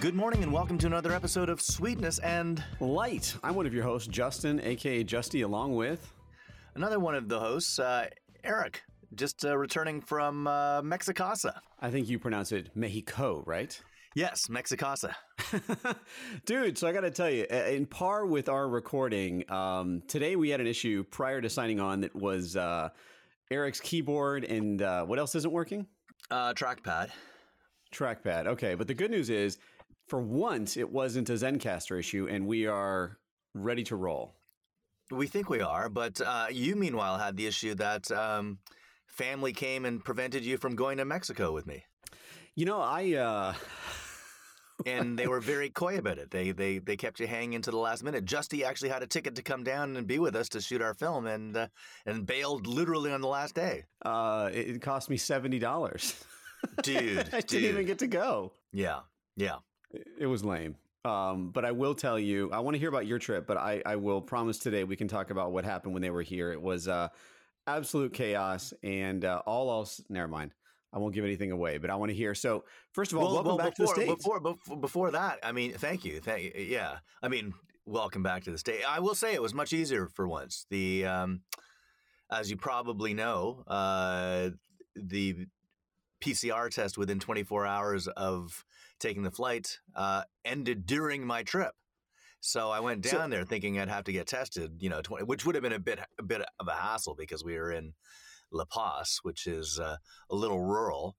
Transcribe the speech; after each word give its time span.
Good 0.00 0.14
morning 0.14 0.42
and 0.42 0.50
welcome 0.50 0.78
to 0.78 0.86
another 0.86 1.12
episode 1.12 1.50
of 1.50 1.60
Sweetness 1.60 2.20
and 2.20 2.64
Light. 2.80 3.36
I'm 3.44 3.54
one 3.54 3.66
of 3.66 3.74
your 3.74 3.82
hosts, 3.84 4.08
Justin, 4.08 4.58
aka 4.64 5.04
Justy, 5.04 5.44
along 5.44 5.76
with. 5.76 6.14
another 6.74 6.98
one 6.98 7.14
of 7.14 7.28
the 7.28 7.38
hosts, 7.38 7.78
uh, 7.78 8.06
Eric, 8.42 8.82
just 9.14 9.44
uh, 9.44 9.58
returning 9.58 10.00
from 10.00 10.46
uh, 10.46 10.80
Mexicasa. 10.80 11.52
I 11.82 11.90
think 11.90 12.08
you 12.08 12.18
pronounce 12.18 12.50
it 12.50 12.70
Mexico, 12.74 13.42
right? 13.46 13.78
Yes, 14.14 14.48
Mexicasa. 14.48 15.14
Dude, 16.46 16.78
so 16.78 16.88
I 16.88 16.92
got 16.92 17.02
to 17.02 17.10
tell 17.10 17.28
you, 17.28 17.44
in 17.44 17.84
par 17.84 18.24
with 18.24 18.48
our 18.48 18.68
recording, 18.70 19.44
um, 19.52 20.02
today 20.08 20.34
we 20.34 20.48
had 20.48 20.60
an 20.60 20.66
issue 20.66 21.04
prior 21.10 21.42
to 21.42 21.50
signing 21.50 21.78
on 21.78 22.00
that 22.00 22.16
was 22.16 22.56
uh, 22.56 22.88
Eric's 23.50 23.80
keyboard 23.80 24.44
and 24.44 24.80
uh, 24.80 25.04
what 25.04 25.18
else 25.18 25.34
isn't 25.34 25.52
working? 25.52 25.86
Uh, 26.30 26.54
trackpad. 26.54 27.10
Trackpad. 27.92 28.46
Okay, 28.46 28.74
but 28.74 28.86
the 28.86 28.94
good 28.94 29.10
news 29.10 29.28
is, 29.28 29.58
for 30.10 30.20
once, 30.20 30.76
it 30.76 30.90
wasn't 30.90 31.30
a 31.30 31.34
Zencastr 31.34 31.96
issue, 31.96 32.26
and 32.28 32.44
we 32.44 32.66
are 32.66 33.16
ready 33.54 33.84
to 33.84 33.94
roll. 33.94 34.34
We 35.12 35.28
think 35.28 35.48
we 35.48 35.60
are, 35.60 35.88
but 35.88 36.20
uh, 36.20 36.46
you 36.50 36.74
meanwhile 36.74 37.16
had 37.16 37.36
the 37.36 37.46
issue 37.46 37.76
that 37.76 38.10
um, 38.10 38.58
family 39.06 39.52
came 39.52 39.84
and 39.84 40.04
prevented 40.04 40.44
you 40.44 40.56
from 40.56 40.74
going 40.74 40.98
to 40.98 41.04
Mexico 41.04 41.52
with 41.52 41.66
me. 41.66 41.84
You 42.56 42.66
know, 42.66 42.80
I. 42.80 43.14
Uh, 43.14 43.54
and 44.86 45.16
they 45.16 45.28
were 45.28 45.40
very 45.40 45.70
coy 45.70 45.96
about 45.98 46.18
it. 46.18 46.30
They 46.32 46.50
they 46.50 46.78
they 46.78 46.96
kept 46.96 47.20
you 47.20 47.28
hanging 47.28 47.62
to 47.62 47.70
the 47.70 47.76
last 47.76 48.02
minute. 48.02 48.24
Justy 48.24 48.64
actually 48.64 48.88
had 48.88 49.04
a 49.04 49.06
ticket 49.06 49.36
to 49.36 49.42
come 49.42 49.62
down 49.62 49.96
and 49.96 50.06
be 50.06 50.18
with 50.18 50.34
us 50.34 50.48
to 50.50 50.60
shoot 50.60 50.82
our 50.82 50.94
film, 50.94 51.26
and 51.26 51.56
uh, 51.56 51.68
and 52.04 52.26
bailed 52.26 52.66
literally 52.66 53.12
on 53.12 53.20
the 53.20 53.28
last 53.28 53.54
day. 53.54 53.84
uh, 54.04 54.50
it 54.52 54.82
cost 54.82 55.08
me 55.08 55.16
seventy 55.16 55.60
dollars. 55.60 56.16
Dude, 56.82 57.18
I 57.32 57.40
didn't 57.40 57.48
dude. 57.48 57.64
even 57.64 57.86
get 57.86 57.98
to 58.00 58.06
go. 58.06 58.52
Yeah, 58.72 59.00
yeah. 59.36 59.56
It 60.18 60.26
was 60.26 60.44
lame. 60.44 60.76
Um, 61.04 61.50
but 61.50 61.64
I 61.64 61.72
will 61.72 61.94
tell 61.94 62.18
you, 62.18 62.50
I 62.52 62.60
want 62.60 62.74
to 62.74 62.78
hear 62.78 62.90
about 62.90 63.06
your 63.06 63.18
trip, 63.18 63.46
but 63.46 63.56
I, 63.56 63.82
I 63.86 63.96
will 63.96 64.20
promise 64.20 64.58
today 64.58 64.84
we 64.84 64.96
can 64.96 65.08
talk 65.08 65.30
about 65.30 65.52
what 65.52 65.64
happened 65.64 65.94
when 65.94 66.02
they 66.02 66.10
were 66.10 66.22
here. 66.22 66.52
It 66.52 66.60
was 66.60 66.88
uh, 66.88 67.08
absolute 67.66 68.12
chaos 68.12 68.74
and 68.82 69.24
uh, 69.24 69.42
all 69.46 69.70
else. 69.70 70.02
Never 70.08 70.28
mind. 70.28 70.52
I 70.92 70.98
won't 70.98 71.14
give 71.14 71.24
anything 71.24 71.52
away, 71.52 71.78
but 71.78 71.88
I 71.88 71.94
want 71.94 72.10
to 72.10 72.16
hear. 72.16 72.34
So, 72.34 72.64
first 72.92 73.12
of 73.12 73.18
all, 73.18 73.32
welcome 73.32 73.56
back 73.56 73.76
before, 73.76 73.94
to 73.94 74.00
the 74.00 74.06
States. 74.06 74.24
Before, 74.24 74.40
before, 74.40 74.76
before 74.76 75.10
that, 75.12 75.38
I 75.42 75.52
mean, 75.52 75.72
thank 75.72 76.04
you. 76.04 76.20
Thank 76.20 76.42
you. 76.42 76.52
Yeah. 76.56 76.98
I 77.22 77.28
mean, 77.28 77.54
welcome 77.86 78.22
back 78.22 78.44
to 78.44 78.50
the 78.50 78.58
state. 78.58 78.82
I 78.86 78.98
will 78.98 79.14
say 79.14 79.32
it 79.32 79.40
was 79.40 79.54
much 79.54 79.72
easier 79.72 80.08
for 80.08 80.26
once. 80.26 80.66
The, 80.68 81.06
um, 81.06 81.42
as 82.30 82.50
you 82.50 82.56
probably 82.56 83.14
know, 83.14 83.62
uh, 83.68 84.50
the 84.96 85.46
PCR 86.20 86.70
test 86.70 86.98
within 86.98 87.20
24 87.20 87.66
hours 87.66 88.08
of 88.08 88.64
taking 89.00 89.22
the 89.22 89.30
flight 89.30 89.78
uh, 89.96 90.22
ended 90.44 90.86
during 90.86 91.26
my 91.26 91.42
trip. 91.42 91.72
So 92.40 92.70
I 92.70 92.80
went 92.80 93.04
So- 93.04 93.18
down 93.18 93.30
there 93.30 93.44
thinking 93.44 93.78
I'd 93.78 93.88
have 93.88 94.04
to 94.04 94.12
get 94.12 94.26
tested, 94.26 94.76
you 94.80 94.88
know, 94.88 95.02
20, 95.02 95.24
which 95.24 95.44
would 95.44 95.54
have 95.56 95.62
been 95.62 95.72
a 95.72 95.78
bit 95.78 95.98
a 96.18 96.22
bit 96.22 96.42
of 96.58 96.68
a 96.68 96.72
hassle 96.74 97.14
because 97.14 97.44
we 97.44 97.56
were 97.56 97.72
in 97.72 97.92
La 98.52 98.64
Paz, 98.64 99.18
which 99.22 99.46
is 99.46 99.78
uh, 99.78 99.96
a 100.30 100.34
little 100.34 100.60
rural. 100.60 101.16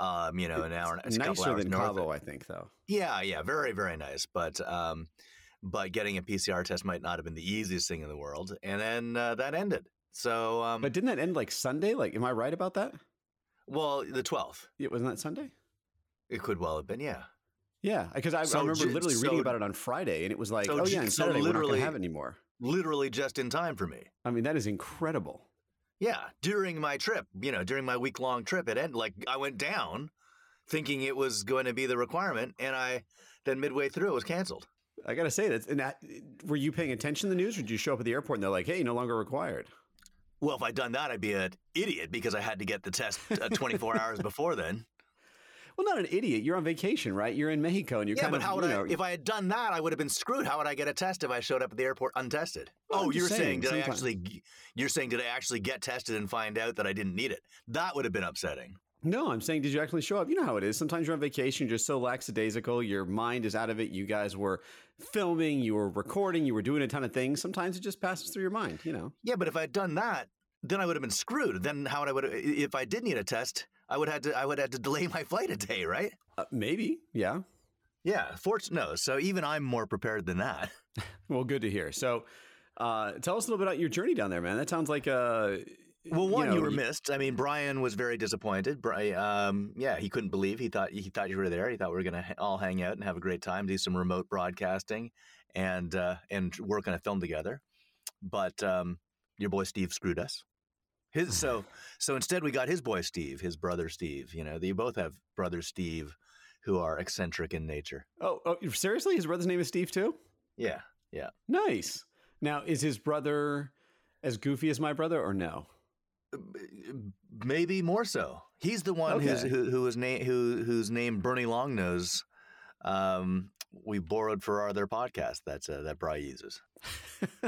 Um, 0.00 0.40
you 0.40 0.48
know, 0.48 0.62
an 0.62 0.72
hour, 0.72 1.00
it's 1.04 1.14
a 1.14 1.20
couple 1.20 1.34
Nicer 1.36 1.50
hours 1.50 1.62
than 1.62 1.70
north. 1.70 1.84
Cabo, 1.96 2.10
I 2.10 2.18
think, 2.18 2.46
though. 2.46 2.68
Yeah, 2.88 3.20
yeah, 3.20 3.42
very, 3.42 3.70
very 3.70 3.96
nice. 3.96 4.26
But 4.26 4.60
um, 4.68 5.06
but 5.62 5.92
getting 5.92 6.18
a 6.18 6.22
PCR 6.22 6.64
test 6.64 6.84
might 6.84 7.00
not 7.00 7.18
have 7.18 7.24
been 7.24 7.34
the 7.36 7.48
easiest 7.48 7.86
thing 7.86 8.02
in 8.02 8.08
the 8.08 8.16
world. 8.16 8.56
And 8.64 8.80
then 8.80 9.16
uh, 9.16 9.36
that 9.36 9.54
ended. 9.54 9.86
So, 10.10 10.62
um, 10.64 10.82
But 10.82 10.92
didn't 10.92 11.06
that 11.08 11.20
end 11.20 11.34
like 11.36 11.50
Sunday? 11.52 11.94
Like, 11.94 12.14
am 12.16 12.24
I 12.24 12.32
right 12.32 12.52
about 12.52 12.74
that? 12.74 12.92
well, 13.68 14.04
the 14.04 14.22
twelfth, 14.24 14.66
It 14.80 14.90
wasn't 14.90 15.10
that 15.10 15.18
Sunday? 15.20 15.50
It 16.28 16.42
could 16.42 16.58
well 16.58 16.76
have 16.76 16.86
been. 16.86 17.00
Yeah, 17.00 17.22
Yeah, 17.82 18.08
because 18.14 18.34
I, 18.34 18.44
So 18.44 18.58
I 18.58 18.62
remember 18.62 18.86
literally 18.86 19.14
so- 19.14 19.22
reading 19.22 19.40
about 19.40 19.54
it 19.56 19.62
on 19.62 19.72
Friday, 19.72 20.24
and 20.24 20.32
it 20.32 20.38
was 20.38 20.50
like, 20.50 20.66
so 20.66 20.80
oh 20.80 20.86
yeah, 20.86 21.00
and 21.02 21.12
so 21.12 21.24
Saturday 21.24 21.40
we're 21.40 21.46
not 21.48 21.52
going 21.52 21.62
literally- 21.62 21.78
to 21.80 21.84
have 21.84 21.94
it 21.94 21.98
anymore. 21.98 22.38
literally 22.60 23.10
just 23.10 23.38
in 23.38 23.50
time 23.50 23.76
for 23.76 23.86
me. 23.86 24.02
I 24.24 24.30
mean, 24.30 24.44
that 24.44 24.56
is 24.56 24.66
incredible. 24.66 25.46
Yeah, 26.00 26.18
during 26.42 26.80
my 26.80 26.96
trip, 26.96 27.26
you 27.40 27.52
know, 27.52 27.62
during 27.64 27.84
my 27.84 27.96
week 27.96 28.18
long 28.20 28.44
trip, 28.44 28.68
it 28.68 28.76
ended 28.76 28.94
like 28.96 29.14
I 29.28 29.36
went 29.36 29.58
down 29.58 30.10
thinking 30.68 31.02
it 31.02 31.16
was 31.16 31.42
going 31.44 31.66
to 31.66 31.74
be 31.74 31.86
the 31.86 31.96
requirement, 31.96 32.54
and 32.58 32.74
I 32.74 33.04
then 33.44 33.60
midway 33.60 33.88
through 33.88 34.08
it 34.08 34.14
was 34.14 34.24
canceled. 34.24 34.66
I 35.06 35.14
gotta 35.14 35.30
say 35.30 35.48
that. 35.48 35.66
And 35.68 35.80
that, 35.80 35.98
were 36.46 36.56
you 36.56 36.72
paying 36.72 36.90
attention 36.92 37.28
to 37.28 37.34
the 37.34 37.40
news, 37.40 37.56
or 37.58 37.60
did 37.62 37.70
you 37.70 37.76
show 37.76 37.92
up 37.92 37.98
at 38.00 38.06
the 38.06 38.12
airport 38.12 38.38
and 38.38 38.42
they're 38.42 38.50
like, 38.50 38.66
"Hey, 38.66 38.82
no 38.82 38.94
longer 38.94 39.16
required"? 39.16 39.66
Well, 40.40 40.56
if 40.56 40.62
I'd 40.62 40.74
done 40.74 40.92
that, 40.92 41.10
I'd 41.10 41.20
be 41.20 41.32
an 41.34 41.52
idiot 41.74 42.10
because 42.10 42.34
I 42.34 42.40
had 42.40 42.58
to 42.60 42.64
get 42.64 42.82
the 42.82 42.90
test 42.90 43.18
uh, 43.30 43.48
24 43.50 43.98
hours 43.98 44.18
before 44.20 44.56
then. 44.56 44.84
Well, 45.76 45.84
not 45.84 45.98
an 45.98 46.06
idiot. 46.10 46.44
You're 46.44 46.56
on 46.56 46.64
vacation, 46.64 47.14
right? 47.14 47.34
You're 47.34 47.50
in 47.50 47.60
Mexico, 47.60 48.00
and 48.00 48.08
you're 48.08 48.16
yeah, 48.16 48.22
kind 48.22 48.32
but 48.32 48.36
of, 48.38 48.42
how 48.44 48.56
would 48.56 48.64
you 48.64 48.70
I? 48.70 48.86
If 48.88 49.00
I 49.00 49.10
had 49.10 49.24
done 49.24 49.48
that, 49.48 49.72
I 49.72 49.80
would 49.80 49.92
have 49.92 49.98
been 49.98 50.08
screwed. 50.08 50.46
How 50.46 50.58
would 50.58 50.66
I 50.68 50.74
get 50.74 50.86
a 50.86 50.94
test 50.94 51.24
if 51.24 51.30
I 51.30 51.40
showed 51.40 51.62
up 51.62 51.72
at 51.72 51.76
the 51.76 51.84
airport 51.84 52.12
untested? 52.14 52.70
Well, 52.88 53.04
oh, 53.06 53.10
you're 53.10 53.28
saying, 53.28 53.40
saying, 53.40 53.60
did 53.60 53.72
I 53.72 53.78
actually? 53.80 54.42
You're 54.76 54.88
saying 54.88 55.08
did 55.08 55.20
I 55.20 55.24
actually 55.24 55.60
get 55.60 55.82
tested 55.82 56.14
and 56.16 56.30
find 56.30 56.58
out 56.58 56.76
that 56.76 56.86
I 56.86 56.92
didn't 56.92 57.16
need 57.16 57.32
it? 57.32 57.40
That 57.68 57.96
would 57.96 58.04
have 58.04 58.12
been 58.12 58.24
upsetting. 58.24 58.76
no, 59.04 59.30
I'm 59.30 59.40
saying, 59.40 59.62
did 59.62 59.72
you 59.72 59.80
actually 59.80 60.02
show 60.02 60.16
up? 60.16 60.28
You 60.28 60.34
know 60.34 60.44
how 60.44 60.56
it 60.56 60.64
is. 60.64 60.76
Sometimes 60.76 61.06
you're 61.06 61.14
on 61.14 61.20
vacation, 61.20 61.66
you're 61.66 61.76
just 61.76 61.86
so 61.86 61.98
lackadaisical, 61.98 62.82
your 62.82 63.04
mind 63.04 63.44
is 63.44 63.54
out 63.54 63.68
of 63.68 63.78
it. 63.78 63.90
You 63.90 64.06
guys 64.06 64.36
were 64.36 64.62
filming, 65.12 65.60
you 65.60 65.74
were 65.74 65.90
recording, 65.90 66.46
you 66.46 66.54
were 66.54 66.62
doing 66.62 66.82
a 66.82 66.86
ton 66.88 67.04
of 67.04 67.12
things. 67.12 67.40
Sometimes 67.40 67.76
it 67.76 67.80
just 67.80 68.00
passes 68.00 68.30
through 68.30 68.42
your 68.42 68.50
mind, 68.50 68.78
you 68.84 68.92
know. 68.92 69.12
Yeah, 69.22 69.36
but 69.36 69.48
if 69.48 69.56
I'd 69.56 69.72
done 69.72 69.94
that, 69.96 70.28
then 70.62 70.80
I 70.80 70.86
would 70.86 70.96
have 70.96 71.02
been 71.02 71.10
screwed. 71.10 71.62
Then 71.62 71.84
how 71.84 72.00
would 72.00 72.08
I 72.08 72.12
would 72.12 72.24
if 72.32 72.74
I 72.74 72.84
did 72.86 73.04
need 73.04 73.18
a 73.18 73.24
test? 73.24 73.66
I 73.88 73.96
would 73.98 74.08
have 74.08 74.22
to 74.22 74.36
I 74.36 74.44
would 74.46 74.58
have 74.58 74.70
to 74.70 74.78
delay 74.78 75.06
my 75.12 75.24
flight 75.24 75.50
a 75.50 75.56
day, 75.56 75.84
right? 75.84 76.12
Uh, 76.36 76.44
maybe, 76.50 76.98
yeah. 77.12 77.40
Yeah, 78.02 78.34
fortunate. 78.36 78.74
No, 78.76 78.94
so 78.96 79.18
even 79.18 79.44
I'm 79.44 79.62
more 79.64 79.86
prepared 79.86 80.26
than 80.26 80.38
that. 80.38 80.70
Well, 81.28 81.42
good 81.42 81.62
to 81.62 81.70
hear. 81.70 81.90
So, 81.90 82.24
uh, 82.76 83.12
tell 83.12 83.36
us 83.38 83.46
a 83.46 83.50
little 83.50 83.56
bit 83.58 83.66
about 83.66 83.78
your 83.80 83.88
journey 83.88 84.14
down 84.14 84.30
there, 84.30 84.42
man. 84.42 84.58
That 84.58 84.68
sounds 84.68 84.88
like 84.90 85.08
uh, 85.08 85.56
Well, 86.08 86.28
one, 86.28 86.48
you, 86.48 86.54
know, 86.56 86.60
were 86.60 86.68
y- 86.68 86.76
missed. 86.76 87.10
I 87.10 87.16
mean, 87.16 87.34
Brian 87.34 87.80
was 87.80 87.94
very 87.94 88.18
disappointed. 88.18 88.82
Brian, 88.82 89.16
um, 89.16 89.72
yeah, 89.74 89.96
he 89.96 90.10
couldn't 90.10 90.28
believe. 90.30 90.58
He 90.58 90.68
thought 90.68 90.90
he 90.90 91.08
thought 91.08 91.30
you 91.30 91.38
were 91.38 91.48
there. 91.48 91.70
He 91.70 91.76
thought 91.78 91.90
we 91.90 91.96
were 91.96 92.02
going 92.02 92.22
to 92.22 92.34
all 92.38 92.58
hang 92.58 92.82
out 92.82 92.92
and 92.92 93.02
have 93.02 93.16
a 93.16 93.20
great 93.20 93.40
time, 93.40 93.66
do 93.66 93.78
some 93.78 93.96
remote 93.96 94.28
broadcasting, 94.28 95.10
and 95.54 95.94
uh, 95.94 96.16
and 96.30 96.54
work 96.58 96.86
on 96.86 96.94
a 96.94 96.98
film 96.98 97.20
together. 97.20 97.62
But 98.22 98.62
um, 98.62 98.98
your 99.38 99.48
boy 99.50 99.64
Steve 99.64 99.92
screwed 99.92 100.18
us. 100.18 100.44
His 101.14 101.34
so 101.36 101.64
so 101.98 102.16
instead 102.16 102.42
we 102.42 102.50
got 102.50 102.68
his 102.68 102.80
boy 102.82 103.00
Steve, 103.00 103.40
his 103.40 103.56
brother 103.56 103.88
Steve. 103.88 104.34
You 104.34 104.44
know, 104.44 104.58
they 104.58 104.72
both 104.72 104.96
have 104.96 105.14
brother 105.36 105.62
Steve, 105.62 106.14
who 106.64 106.78
are 106.78 106.98
eccentric 106.98 107.54
in 107.54 107.66
nature. 107.66 108.04
oh, 108.20 108.40
oh, 108.44 108.56
seriously, 108.70 109.14
his 109.16 109.26
brother's 109.26 109.46
name 109.46 109.60
is 109.60 109.68
Steve 109.68 109.90
too. 109.90 110.14
Yeah, 110.56 110.80
yeah. 111.12 111.30
Nice. 111.48 112.04
Now, 112.40 112.62
is 112.66 112.80
his 112.80 112.98
brother 112.98 113.72
as 114.22 114.36
goofy 114.36 114.68
as 114.70 114.78
my 114.80 114.92
brother, 114.92 115.22
or 115.22 115.32
no? 115.32 115.66
Maybe 117.44 117.80
more 117.82 118.04
so. 118.04 118.42
He's 118.58 118.82
the 118.82 118.94
one 118.94 119.20
who's, 119.20 119.40
Okay. 119.44 119.48
who 119.48 119.70
who 119.70 119.82
was 119.82 119.96
name 119.96 120.24
who 120.24 120.62
whose 120.64 120.90
name 120.90 121.20
Bernie 121.20 121.44
Longnose. 121.46 122.22
Um, 122.84 123.50
we 123.84 123.98
borrowed 123.98 124.42
for 124.42 124.62
our 124.62 124.68
other 124.68 124.86
podcast. 124.86 125.40
That's 125.46 125.68
uh, 125.68 125.82
that 125.82 125.98
Bry 125.98 126.16
uses. 126.16 126.60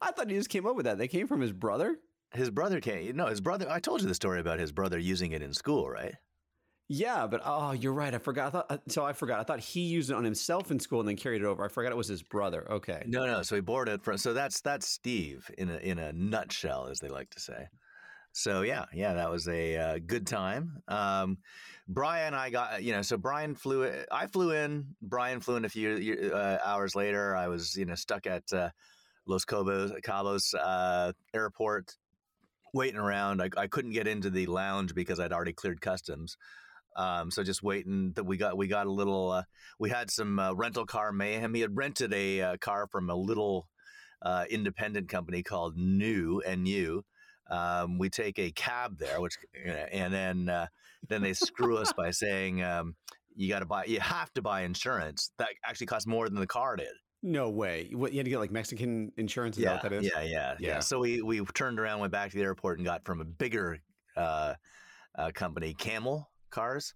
I 0.00 0.10
thought 0.12 0.30
he 0.30 0.36
just 0.36 0.48
came 0.50 0.66
up 0.66 0.76
with 0.76 0.84
that. 0.86 0.98
They 0.98 1.08
came 1.08 1.26
from 1.28 1.40
his 1.40 1.52
brother. 1.52 1.96
His 2.34 2.50
brother 2.50 2.80
can't. 2.80 3.14
No, 3.14 3.26
his 3.26 3.40
brother. 3.40 3.66
I 3.70 3.80
told 3.80 4.00
you 4.00 4.08
the 4.08 4.14
story 4.14 4.40
about 4.40 4.58
his 4.58 4.72
brother 4.72 4.98
using 4.98 5.32
it 5.32 5.42
in 5.42 5.52
school, 5.52 5.88
right? 5.88 6.14
Yeah, 6.88 7.26
but 7.26 7.40
oh, 7.44 7.72
you're 7.72 7.92
right. 7.92 8.14
I 8.14 8.18
forgot. 8.18 8.48
I 8.48 8.50
thought, 8.50 8.66
uh, 8.70 8.78
so 8.88 9.04
I 9.04 9.12
forgot. 9.12 9.40
I 9.40 9.44
thought 9.44 9.60
he 9.60 9.80
used 9.80 10.10
it 10.10 10.14
on 10.14 10.24
himself 10.24 10.70
in 10.70 10.78
school 10.78 11.00
and 11.00 11.08
then 11.08 11.16
carried 11.16 11.42
it 11.42 11.46
over. 11.46 11.64
I 11.64 11.68
forgot 11.68 11.92
it 11.92 11.96
was 11.96 12.08
his 12.08 12.22
brother. 12.22 12.70
Okay. 12.70 13.02
No, 13.06 13.24
no. 13.24 13.42
So 13.42 13.54
he 13.54 13.60
borrowed 13.60 13.88
it 13.88 14.02
from. 14.02 14.18
So 14.18 14.34
that's 14.34 14.60
that's 14.60 14.88
Steve 14.88 15.50
in 15.56 15.70
a 15.70 15.76
in 15.76 15.98
a 15.98 16.12
nutshell, 16.12 16.88
as 16.88 16.98
they 16.98 17.08
like 17.08 17.30
to 17.30 17.40
say. 17.40 17.68
So 18.32 18.62
yeah, 18.62 18.86
yeah, 18.92 19.14
that 19.14 19.30
was 19.30 19.46
a 19.48 19.76
uh, 19.76 19.98
good 20.04 20.26
time. 20.26 20.82
Um, 20.88 21.38
Brian, 21.88 22.34
I 22.34 22.50
got 22.50 22.82
you 22.82 22.92
know. 22.92 23.02
So 23.02 23.16
Brian 23.16 23.54
flew. 23.54 23.90
I 24.10 24.26
flew 24.26 24.52
in. 24.52 24.94
Brian 25.00 25.40
flew 25.40 25.56
in 25.56 25.64
a 25.64 25.68
few 25.68 26.30
uh, 26.34 26.58
hours 26.64 26.94
later. 26.94 27.36
I 27.36 27.48
was 27.48 27.76
you 27.76 27.84
know 27.84 27.94
stuck 27.94 28.26
at 28.26 28.52
uh, 28.52 28.70
Los 29.26 29.44
Cabos, 29.44 29.92
Cabos 30.02 30.54
uh, 30.58 31.12
airport, 31.32 31.96
waiting 32.72 32.98
around. 32.98 33.42
I, 33.42 33.50
I 33.56 33.66
couldn't 33.66 33.92
get 33.92 34.06
into 34.06 34.30
the 34.30 34.46
lounge 34.46 34.94
because 34.94 35.20
I'd 35.20 35.32
already 35.32 35.52
cleared 35.52 35.80
customs. 35.80 36.36
Um, 36.96 37.30
so 37.30 37.42
just 37.42 37.62
waiting 37.62 38.12
that 38.16 38.24
we 38.24 38.36
got 38.36 38.56
we 38.56 38.66
got 38.66 38.86
a 38.86 38.92
little 38.92 39.30
uh, 39.30 39.42
we 39.78 39.90
had 39.90 40.10
some 40.10 40.38
uh, 40.38 40.52
rental 40.52 40.84
car 40.84 41.12
mayhem. 41.12 41.54
He 41.54 41.62
had 41.62 41.76
rented 41.76 42.12
a 42.12 42.40
uh, 42.42 42.56
car 42.58 42.86
from 42.86 43.08
a 43.08 43.14
little 43.14 43.68
uh, 44.20 44.44
independent 44.50 45.08
company 45.08 45.42
called 45.42 45.76
New 45.76 46.42
NU. 46.46 47.02
Um, 47.50 47.98
we 47.98 48.08
take 48.08 48.38
a 48.38 48.50
cab 48.52 48.98
there, 48.98 49.20
which 49.20 49.36
and 49.64 50.12
then 50.12 50.48
uh, 50.48 50.66
then 51.08 51.22
they 51.22 51.32
screw 51.32 51.78
us 51.78 51.92
by 51.92 52.10
saying 52.10 52.62
um, 52.62 52.94
you 53.34 53.48
got 53.48 53.60
to 53.60 53.66
buy 53.66 53.84
you 53.84 54.00
have 54.00 54.32
to 54.34 54.42
buy 54.42 54.62
insurance 54.62 55.32
that 55.38 55.48
actually 55.66 55.86
costs 55.86 56.06
more 56.06 56.28
than 56.28 56.40
the 56.40 56.46
car 56.46 56.76
did. 56.76 56.92
No 57.22 57.50
way. 57.50 57.90
What 57.92 58.12
you 58.12 58.18
had 58.18 58.24
to 58.24 58.30
get 58.30 58.38
like 58.38 58.50
Mexican 58.50 59.12
insurance? 59.16 59.56
Is 59.56 59.64
yeah, 59.64 59.74
that 59.74 59.82
what 59.84 59.90
that 59.90 60.04
is? 60.04 60.10
yeah, 60.12 60.22
yeah, 60.22 60.54
yeah, 60.58 60.68
Yeah. 60.68 60.80
So 60.80 60.98
we 60.98 61.22
we 61.22 61.44
turned 61.54 61.78
around, 61.78 62.00
went 62.00 62.12
back 62.12 62.30
to 62.30 62.36
the 62.36 62.42
airport, 62.42 62.78
and 62.78 62.84
got 62.84 63.04
from 63.04 63.20
a 63.20 63.24
bigger 63.24 63.78
uh, 64.16 64.54
uh, 65.16 65.30
company, 65.32 65.74
Camel 65.74 66.30
Cars. 66.50 66.94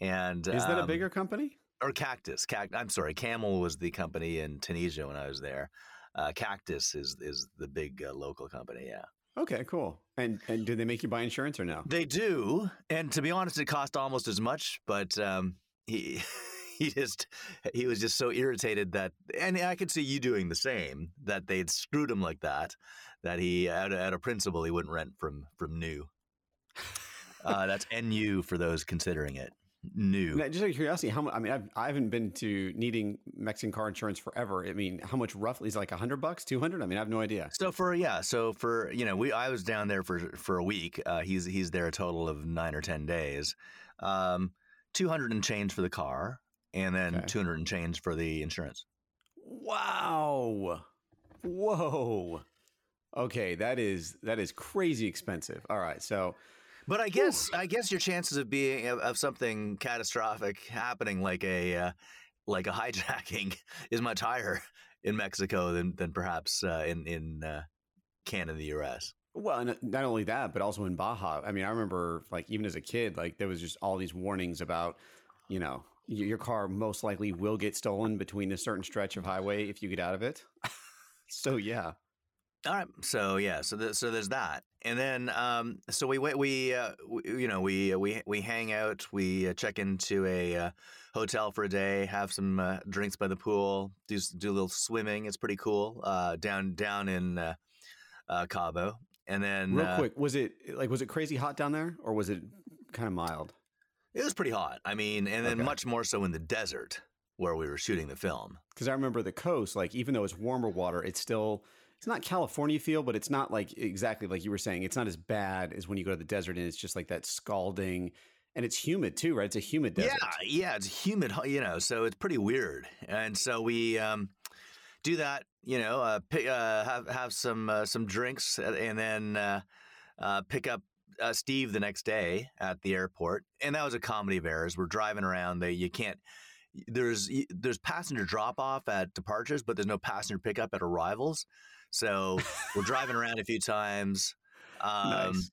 And 0.00 0.46
Is 0.46 0.66
that 0.66 0.78
a 0.78 0.82
um, 0.82 0.86
bigger 0.86 1.08
company? 1.08 1.58
or 1.82 1.92
Cactus. 1.92 2.46
Cact- 2.46 2.74
I'm 2.74 2.88
sorry, 2.88 3.14
Camel 3.14 3.60
was 3.60 3.76
the 3.76 3.90
company 3.90 4.38
in 4.38 4.58
Tunisia 4.60 5.06
when 5.06 5.16
I 5.16 5.28
was 5.28 5.40
there. 5.40 5.70
Uh, 6.14 6.32
Cactus 6.34 6.94
is 6.94 7.16
is 7.20 7.48
the 7.58 7.68
big 7.68 8.02
uh, 8.02 8.12
local 8.12 8.48
company. 8.48 8.86
Yeah. 8.86 9.02
Okay, 9.36 9.64
cool. 9.64 10.00
And 10.16 10.40
and 10.48 10.64
do 10.64 10.76
they 10.76 10.84
make 10.84 11.02
you 11.02 11.08
buy 11.08 11.22
insurance 11.22 11.58
or 11.58 11.64
no? 11.64 11.82
They 11.86 12.04
do, 12.04 12.70
and 12.88 13.10
to 13.12 13.22
be 13.22 13.30
honest, 13.30 13.58
it 13.58 13.66
cost 13.66 13.96
almost 13.96 14.28
as 14.28 14.40
much. 14.40 14.80
But 14.86 15.18
um, 15.18 15.56
he 15.86 16.22
he 16.78 16.90
just 16.90 17.26
he 17.72 17.86
was 17.86 18.00
just 18.00 18.16
so 18.16 18.30
irritated 18.30 18.92
that, 18.92 19.12
and 19.38 19.56
I 19.58 19.74
could 19.74 19.90
see 19.90 20.02
you 20.02 20.20
doing 20.20 20.48
the 20.48 20.54
same. 20.54 21.10
That 21.24 21.46
they'd 21.46 21.70
screwed 21.70 22.10
him 22.10 22.20
like 22.20 22.40
that. 22.40 22.76
That 23.22 23.38
he, 23.38 23.70
out 23.70 23.92
of, 23.92 23.98
out 23.98 24.12
of 24.12 24.20
principle, 24.20 24.64
he 24.64 24.70
wouldn't 24.70 24.92
rent 24.92 25.12
from 25.18 25.46
from 25.56 25.78
New. 25.78 26.08
Uh, 27.44 27.66
that's 27.66 27.86
NU 27.92 28.42
for 28.42 28.56
those 28.56 28.84
considering 28.84 29.36
it. 29.36 29.52
New. 29.94 30.36
Now, 30.36 30.48
just 30.48 30.64
out 30.64 30.70
of 30.70 30.76
curiosity, 30.76 31.10
how 31.10 31.20
much? 31.20 31.34
I 31.34 31.38
mean, 31.38 31.52
I've, 31.52 31.68
I 31.76 31.88
haven't 31.88 32.08
been 32.08 32.30
to 32.32 32.72
needing 32.74 33.18
Mexican 33.36 33.70
car 33.70 33.86
insurance 33.86 34.18
forever. 34.18 34.66
I 34.66 34.72
mean, 34.72 34.98
how 35.04 35.18
much 35.18 35.34
roughly 35.34 35.68
is 35.68 35.76
it 35.76 35.78
like 35.78 35.92
a 35.92 35.96
hundred 35.98 36.22
bucks, 36.22 36.42
two 36.44 36.58
hundred? 36.58 36.82
I 36.82 36.86
mean, 36.86 36.96
I 36.96 37.02
have 37.02 37.10
no 37.10 37.20
idea. 37.20 37.50
So 37.52 37.70
for 37.70 37.94
yeah, 37.94 38.22
so 38.22 38.54
for 38.54 38.90
you 38.92 39.04
know, 39.04 39.14
we 39.14 39.30
I 39.30 39.50
was 39.50 39.62
down 39.62 39.88
there 39.88 40.02
for 40.02 40.20
for 40.36 40.56
a 40.56 40.64
week. 40.64 41.02
Uh, 41.04 41.20
he's 41.20 41.44
he's 41.44 41.70
there 41.70 41.86
a 41.86 41.90
total 41.90 42.30
of 42.30 42.46
nine 42.46 42.74
or 42.74 42.80
ten 42.80 43.04
days. 43.04 43.56
Um, 44.00 44.52
two 44.94 45.08
hundred 45.10 45.32
and 45.32 45.44
change 45.44 45.74
for 45.74 45.82
the 45.82 45.90
car, 45.90 46.40
and 46.74 46.94
then 46.94 47.14
Okay. 47.14 47.26
two 47.26 47.38
hundred 47.38 47.58
and 47.58 47.66
change 47.66 48.02
for 48.02 48.14
the 48.14 48.42
insurance. 48.42 48.84
Wow. 49.46 50.82
Whoa. 51.42 52.42
Okay, 53.16 53.54
that 53.54 53.78
is 53.78 54.16
that 54.22 54.38
is 54.38 54.52
crazy 54.52 55.06
expensive. 55.06 55.64
All 55.70 55.78
right, 55.78 56.02
so 56.02 56.34
But 56.88 57.00
I 57.00 57.08
guess 57.08 57.48
I 57.54 57.66
guess 57.66 57.90
your 57.90 58.00
chances 58.00 58.36
of 58.36 58.50
being 58.50 58.88
of, 58.88 58.98
of 58.98 59.16
something 59.16 59.76
catastrophic 59.78 60.66
happening 60.68 61.22
like 61.22 61.44
a 61.44 61.76
uh, 61.76 61.92
like 62.46 62.66
a 62.66 62.70
hijacking 62.72 63.56
is 63.90 64.02
much 64.02 64.20
higher 64.20 64.62
in 65.04 65.16
Mexico 65.16 65.72
than 65.72 65.94
than 65.96 66.12
perhaps 66.12 66.64
uh, 66.64 66.84
in 66.86 67.06
in 67.06 67.44
uh, 67.44 67.62
Canada, 68.26 68.58
the 68.58 68.64
U.S. 68.66 69.14
well, 69.34 69.60
and 69.60 69.76
not 69.82 70.04
only 70.04 70.24
that, 70.24 70.52
but 70.52 70.60
also 70.62 70.84
in 70.86 70.96
Baja. 70.96 71.40
I 71.46 71.52
mean, 71.52 71.64
I 71.64 71.70
remember 71.70 72.24
like 72.32 72.46
even 72.50 72.66
as 72.66 72.74
a 72.74 72.80
kid, 72.80 73.16
like 73.16 73.38
there 73.38 73.48
was 73.48 73.60
just 73.60 73.76
all 73.80 73.96
these 73.96 74.14
warnings 74.14 74.60
about, 74.60 74.96
you 75.48 75.60
know, 75.60 75.84
your 76.06 76.38
car 76.38 76.68
most 76.68 77.04
likely 77.04 77.32
will 77.32 77.56
get 77.56 77.76
stolen 77.76 78.16
between 78.16 78.52
a 78.52 78.56
certain 78.56 78.84
stretch 78.84 79.16
of 79.16 79.24
highway 79.24 79.68
if 79.68 79.82
you 79.82 79.88
get 79.88 80.00
out 80.00 80.14
of 80.14 80.22
it. 80.22 80.42
so 81.28 81.56
yeah. 81.56 81.92
All 82.66 82.72
right, 82.72 82.86
so 83.02 83.36
yeah, 83.36 83.60
so 83.60 83.76
th- 83.76 83.92
so 83.92 84.10
there's 84.10 84.30
that, 84.30 84.64
and 84.86 84.98
then 84.98 85.30
um, 85.36 85.80
so 85.90 86.06
we 86.06 86.16
wait, 86.16 86.38
we, 86.38 86.72
uh, 86.72 86.92
we 87.06 87.22
you 87.42 87.46
know 87.46 87.60
we 87.60 87.94
we 87.94 88.22
we 88.24 88.40
hang 88.40 88.72
out, 88.72 89.06
we 89.12 89.48
uh, 89.48 89.52
check 89.52 89.78
into 89.78 90.24
a 90.24 90.56
uh, 90.56 90.70
hotel 91.12 91.52
for 91.52 91.64
a 91.64 91.68
day, 91.68 92.06
have 92.06 92.32
some 92.32 92.58
uh, 92.58 92.78
drinks 92.88 93.16
by 93.16 93.28
the 93.28 93.36
pool, 93.36 93.92
do 94.08 94.18
do 94.38 94.50
a 94.50 94.54
little 94.54 94.68
swimming. 94.70 95.26
It's 95.26 95.36
pretty 95.36 95.56
cool 95.56 96.00
uh, 96.04 96.36
down 96.36 96.74
down 96.74 97.10
in 97.10 97.36
uh, 97.36 97.54
uh, 98.30 98.46
Cabo, 98.46 98.98
and 99.26 99.42
then 99.42 99.74
Real 99.74 99.86
uh, 99.86 99.96
quick, 99.98 100.18
was 100.18 100.34
it 100.34 100.52
like 100.74 100.88
was 100.88 101.02
it 101.02 101.06
crazy 101.06 101.36
hot 101.36 101.58
down 101.58 101.72
there 101.72 101.98
or 102.02 102.14
was 102.14 102.30
it 102.30 102.40
kind 102.92 103.06
of 103.06 103.12
mild? 103.12 103.52
It 104.14 104.24
was 104.24 104.34
pretty 104.34 104.50
hot. 104.52 104.80
I 104.84 104.94
mean, 104.94 105.26
and 105.26 105.44
then 105.44 105.54
Okay. 105.54 105.64
much 105.64 105.84
more 105.86 106.04
so 106.04 106.24
in 106.24 106.30
the 106.32 106.38
desert 106.38 107.00
where 107.36 107.56
we 107.56 107.66
were 107.68 107.76
shooting 107.78 108.06
the 108.08 108.16
film. 108.16 108.58
because 108.74 108.88
I 108.88 108.92
remember 108.92 109.22
the 109.22 109.32
coast, 109.32 109.74
like 109.76 109.94
even 109.94 110.14
though 110.14 110.24
it's 110.24 110.38
warmer 110.38 110.68
water, 110.68 111.02
it's 111.02 111.20
still 111.20 111.64
it's 111.98 112.06
not 112.06 112.22
California 112.22 112.78
feel, 112.78 113.02
but 113.02 113.16
it's 113.16 113.30
not 113.30 113.50
like 113.50 113.76
exactly 113.78 114.28
like 114.28 114.44
you 114.44 114.50
were 114.50 114.58
saying. 114.58 114.82
It's 114.82 114.96
not 114.96 115.06
as 115.08 115.16
bad 115.16 115.72
as 115.72 115.88
when 115.88 115.98
you 115.98 116.04
go 116.04 116.10
to 116.10 116.16
the 116.16 116.24
desert 116.24 116.56
and 116.56 116.66
it's 116.66 116.76
just 116.76 116.94
like 116.96 117.08
that 117.08 117.24
scalding, 117.26 118.12
and 118.54 118.64
it's 118.64 118.76
humid 118.76 119.16
too, 119.16 119.34
right? 119.34 119.46
It's 119.46 119.56
a 119.56 119.60
humid 119.60 119.94
desert. 119.94 120.20
Yeah, 120.22 120.28
yeah, 120.46 120.76
it's 120.76 121.04
humid, 121.04 121.32
you 121.44 121.60
know, 121.60 121.78
so 121.78 122.04
it's 122.04 122.16
pretty 122.16 122.38
weird. 122.38 122.86
And 123.08 123.36
so 123.36 123.62
we 123.62 123.98
um, 123.98 124.28
do 125.02 125.16
that, 125.16 125.44
you 125.64 125.78
know, 125.78 126.00
uh, 126.02 126.20
pick, 126.28 126.46
uh, 126.46 126.84
have 126.84 127.08
have 127.08 127.32
some 127.32 127.68
uh, 127.70 127.84
some 127.84 128.06
drinks, 128.06 128.58
uh, 128.58 128.76
and 128.78 128.98
then 128.98 129.36
uh, 129.36 129.60
uh, 130.18 130.42
pick 130.42 130.66
up 130.68 130.82
uh, 131.20 131.32
Steve 131.32 131.72
the 131.72 131.80
next 131.80 132.04
day 132.04 132.48
at 132.58 132.80
the 132.82 132.94
airport. 132.94 133.44
And 133.62 133.74
that 133.74 133.84
was 133.84 133.94
a 133.94 134.00
comedy 134.00 134.36
of 134.36 134.46
errors. 134.46 134.76
We're 134.76 134.86
driving 134.86 135.24
around. 135.24 135.60
They, 135.60 135.72
you 135.72 135.90
can't. 135.90 136.18
There's 136.88 137.30
there's 137.50 137.78
passenger 137.78 138.24
drop 138.24 138.58
off 138.58 138.88
at 138.88 139.14
departures, 139.14 139.62
but 139.62 139.76
there's 139.76 139.86
no 139.86 139.98
passenger 139.98 140.38
pickup 140.38 140.70
at 140.74 140.82
arrivals. 140.82 141.46
So 141.90 142.38
we're 142.74 142.82
driving 142.84 143.14
around 143.16 143.38
a 143.38 143.44
few 143.44 143.60
times. 143.60 144.34
Um, 144.80 145.10
Nice. 145.10 145.50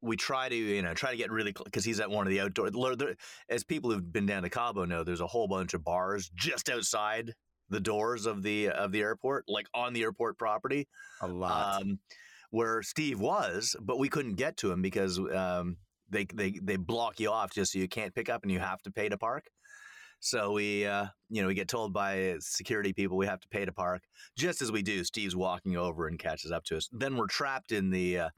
we 0.00 0.16
try 0.16 0.48
to 0.48 0.54
you 0.56 0.80
know 0.82 0.94
try 0.94 1.10
to 1.10 1.16
get 1.18 1.30
really 1.30 1.52
because 1.64 1.84
he's 1.84 2.00
at 2.00 2.10
one 2.10 2.26
of 2.26 2.30
the 2.30 2.40
outdoor 2.40 2.70
there- 2.96 3.14
as 3.50 3.62
people 3.62 3.90
who've 3.90 4.12
been 4.12 4.26
down 4.26 4.42
to 4.42 4.48
cabo 4.50 4.84
know 4.86 5.04
there's 5.04 5.20
a 5.20 5.26
whole 5.26 5.46
bunch 5.46 5.74
of 5.74 5.84
bars 5.84 6.30
just 6.34 6.70
outside 6.70 7.34
the 7.68 7.78
doors 7.78 8.26
of 8.26 8.42
the 8.42 8.68
of 8.70 8.90
the 8.90 9.00
airport 9.00 9.44
like 9.48 9.66
on 9.74 9.92
the 9.92 10.02
airport 10.02 10.38
property 10.38 10.88
a 11.20 11.28
lot. 11.28 11.82
um, 11.82 11.98
where 12.52 12.82
steve 12.82 13.20
was 13.20 13.76
but 13.82 13.98
we 13.98 14.08
couldn't 14.08 14.34
get 14.34 14.56
to 14.56 14.70
him 14.70 14.80
because 14.80 15.18
um, 15.34 15.76
they, 16.08 16.26
they 16.34 16.58
they 16.62 16.76
block 16.76 17.18
you 17.20 17.30
off 17.30 17.52
just 17.52 17.72
so 17.72 17.78
you 17.78 17.88
can't 17.88 18.14
pick 18.14 18.28
up 18.28 18.42
and 18.42 18.52
you 18.52 18.60
have 18.60 18.80
to 18.82 18.90
pay 18.90 19.08
to 19.08 19.18
park 19.18 19.44
so 20.20 20.52
we 20.52 20.86
uh, 20.86 21.06
you 21.30 21.42
know 21.42 21.48
we 21.48 21.54
get 21.54 21.66
told 21.68 21.92
by 21.92 22.36
security 22.38 22.92
people 22.92 23.16
we 23.16 23.26
have 23.26 23.40
to 23.40 23.48
pay 23.48 23.64
to 23.64 23.72
park 23.72 24.02
just 24.36 24.62
as 24.62 24.70
we 24.70 24.82
do 24.82 25.02
steve's 25.02 25.34
walking 25.34 25.76
over 25.76 26.06
and 26.06 26.18
catches 26.18 26.52
up 26.52 26.64
to 26.64 26.76
us 26.76 26.88
then 26.92 27.16
we're 27.16 27.26
trapped 27.26 27.72
in 27.72 27.90
the 27.90 28.18
uh, 28.20 28.28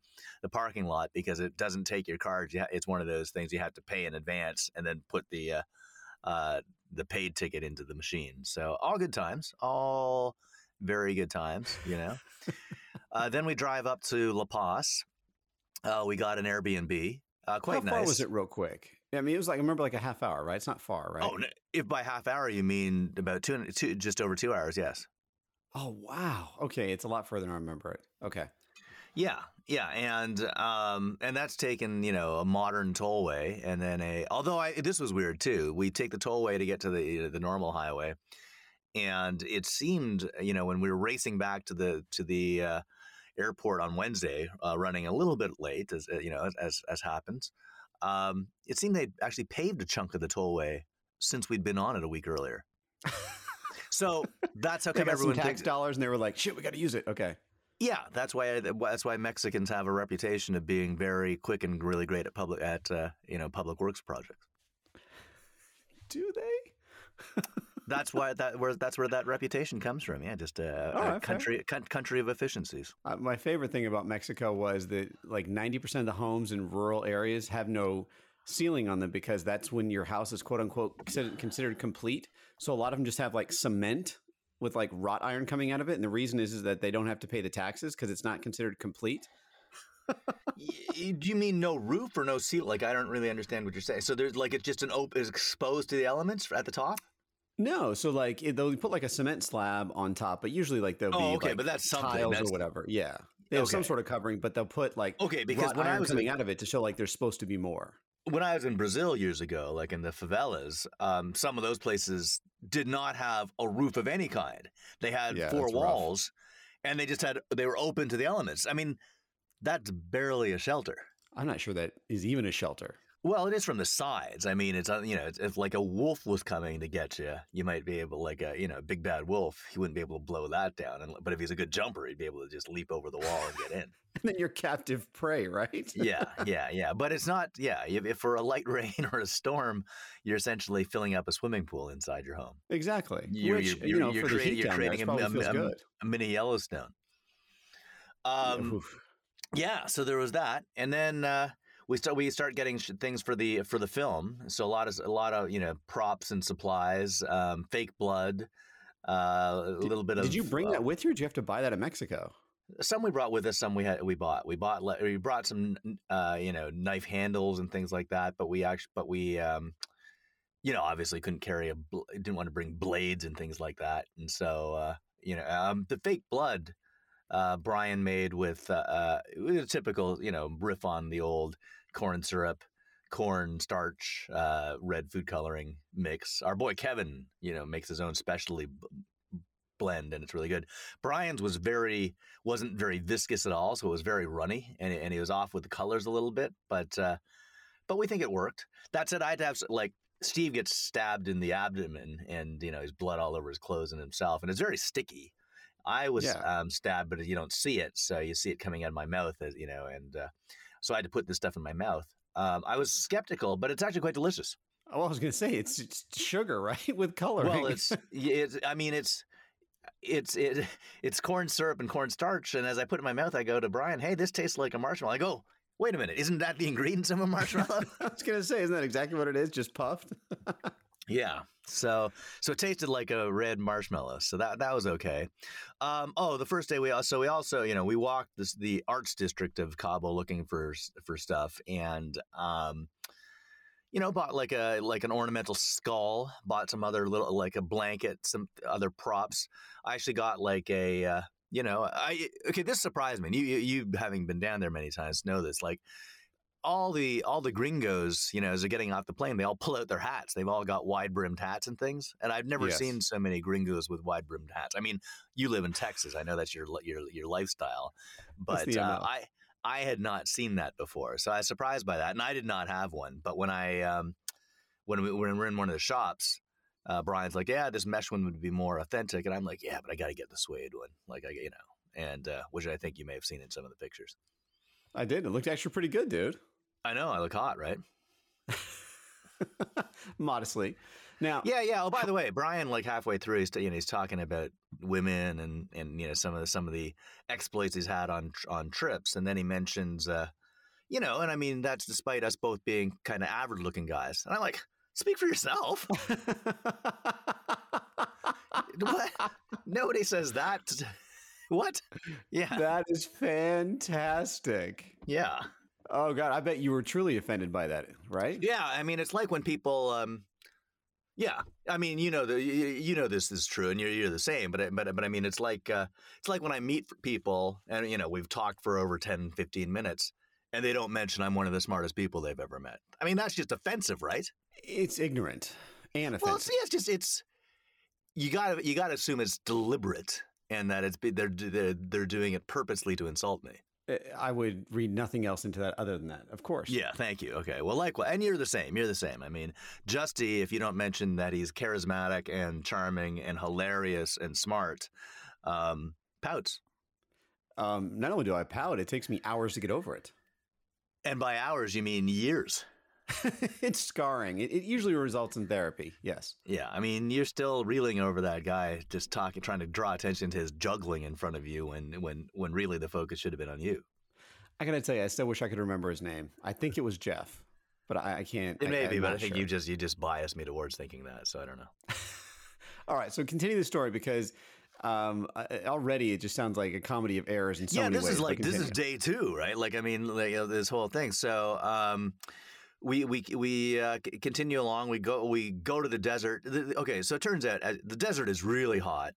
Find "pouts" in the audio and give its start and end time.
356.22-356.60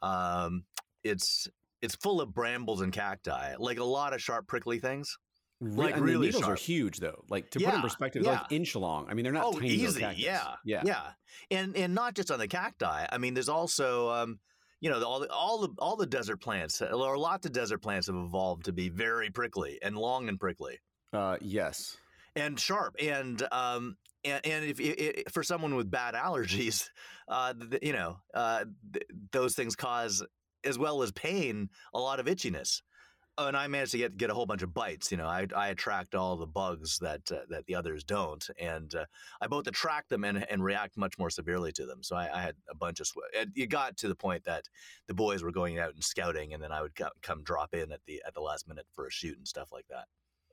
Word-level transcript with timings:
Um, 0.00 0.64
it's 1.02 1.48
it's 1.82 1.96
full 1.96 2.20
of 2.20 2.32
brambles 2.32 2.80
and 2.80 2.92
cacti, 2.92 3.54
like 3.58 3.78
a 3.78 3.84
lot 3.84 4.14
of 4.14 4.22
sharp, 4.22 4.46
prickly 4.46 4.78
things. 4.78 5.18
Like 5.62 5.96
and 5.96 6.02
really 6.02 6.28
the 6.28 6.38
needles 6.38 6.44
are 6.44 6.54
huge 6.54 7.00
though. 7.00 7.22
Like 7.28 7.50
to 7.50 7.58
put 7.58 7.68
in 7.68 7.74
Yeah, 7.74 7.82
perspective, 7.82 8.22
they're 8.22 8.32
yeah. 8.32 8.40
like 8.40 8.52
inch 8.52 8.74
long. 8.74 9.06
I 9.10 9.14
mean, 9.14 9.24
they're 9.24 9.32
not 9.32 9.44
oh, 9.44 9.52
tiny 9.52 9.68
easy, 9.68 10.00
yeah, 10.16 10.54
yeah, 10.64 10.82
yeah, 10.84 11.02
and 11.50 11.76
and 11.76 11.94
not 11.94 12.14
just 12.14 12.30
on 12.30 12.38
the 12.38 12.48
cacti. 12.48 13.06
I 13.10 13.18
mean, 13.18 13.34
there's 13.34 13.50
also 13.50 14.08
um, 14.08 14.38
you 14.80 14.88
know, 14.88 15.00
the, 15.00 15.06
all 15.06 15.20
the 15.20 15.30
all 15.30 15.58
the 15.60 15.68
all 15.78 15.96
the 15.96 16.06
desert 16.06 16.38
plants, 16.38 16.80
uh, 16.80 16.86
or 16.86 17.18
lots 17.18 17.44
of 17.44 17.52
desert 17.52 17.78
plants 17.82 18.06
have 18.06 18.16
evolved 18.16 18.64
to 18.66 18.72
be 18.72 18.88
very 18.88 19.30
prickly 19.30 19.78
and 19.82 19.96
long 19.96 20.28
and 20.28 20.40
prickly. 20.40 20.78
Uh, 21.12 21.36
yes. 21.40 21.98
And 22.36 22.58
sharp 22.58 22.96
and 23.00 23.46
um 23.52 23.96
and, 24.24 24.44
and 24.44 24.64
if, 24.64 24.78
if 24.80 25.32
for 25.32 25.42
someone 25.42 25.74
with 25.74 25.90
bad 25.90 26.14
allergies, 26.14 26.88
uh, 27.28 27.54
th- 27.70 27.82
you 27.82 27.92
know, 27.92 28.18
uh, 28.34 28.64
th- 28.92 29.06
those 29.32 29.54
things 29.54 29.76
cause 29.76 30.22
as 30.64 30.78
well 30.78 31.02
as 31.02 31.10
pain 31.12 31.70
a 31.94 31.98
lot 31.98 32.20
of 32.20 32.26
itchiness. 32.26 32.82
Oh, 33.38 33.46
and 33.46 33.56
I 33.56 33.68
managed 33.68 33.92
to 33.92 33.98
get 33.98 34.18
get 34.18 34.28
a 34.28 34.34
whole 34.34 34.44
bunch 34.44 34.60
of 34.62 34.74
bites. 34.74 35.10
You 35.10 35.16
know, 35.16 35.26
I, 35.26 35.46
I 35.56 35.68
attract 35.68 36.14
all 36.14 36.36
the 36.36 36.46
bugs 36.46 36.98
that 36.98 37.22
uh, 37.32 37.46
that 37.48 37.64
the 37.64 37.74
others 37.74 38.04
don't, 38.04 38.46
and 38.58 38.94
uh, 38.94 39.06
I 39.40 39.46
both 39.46 39.66
attract 39.66 40.10
them 40.10 40.24
and, 40.24 40.44
and 40.50 40.62
react 40.62 40.98
much 40.98 41.16
more 41.18 41.30
severely 41.30 41.72
to 41.72 41.86
them. 41.86 42.02
So 42.02 42.16
I, 42.16 42.28
I 42.38 42.42
had 42.42 42.56
a 42.68 42.74
bunch 42.74 43.00
of 43.00 43.06
sweat. 43.06 43.30
It 43.32 43.70
got 43.70 43.96
to 43.98 44.08
the 44.08 44.14
point 44.14 44.44
that 44.44 44.64
the 45.06 45.14
boys 45.14 45.42
were 45.42 45.52
going 45.52 45.78
out 45.78 45.94
and 45.94 46.04
scouting, 46.04 46.52
and 46.52 46.62
then 46.62 46.72
I 46.72 46.82
would 46.82 46.94
co- 46.94 47.08
come 47.22 47.42
drop 47.42 47.72
in 47.72 47.92
at 47.92 48.00
the 48.06 48.20
at 48.26 48.34
the 48.34 48.42
last 48.42 48.68
minute 48.68 48.86
for 48.92 49.06
a 49.06 49.10
shoot 49.10 49.38
and 49.38 49.48
stuff 49.48 49.72
like 49.72 49.86
that. 49.88 50.04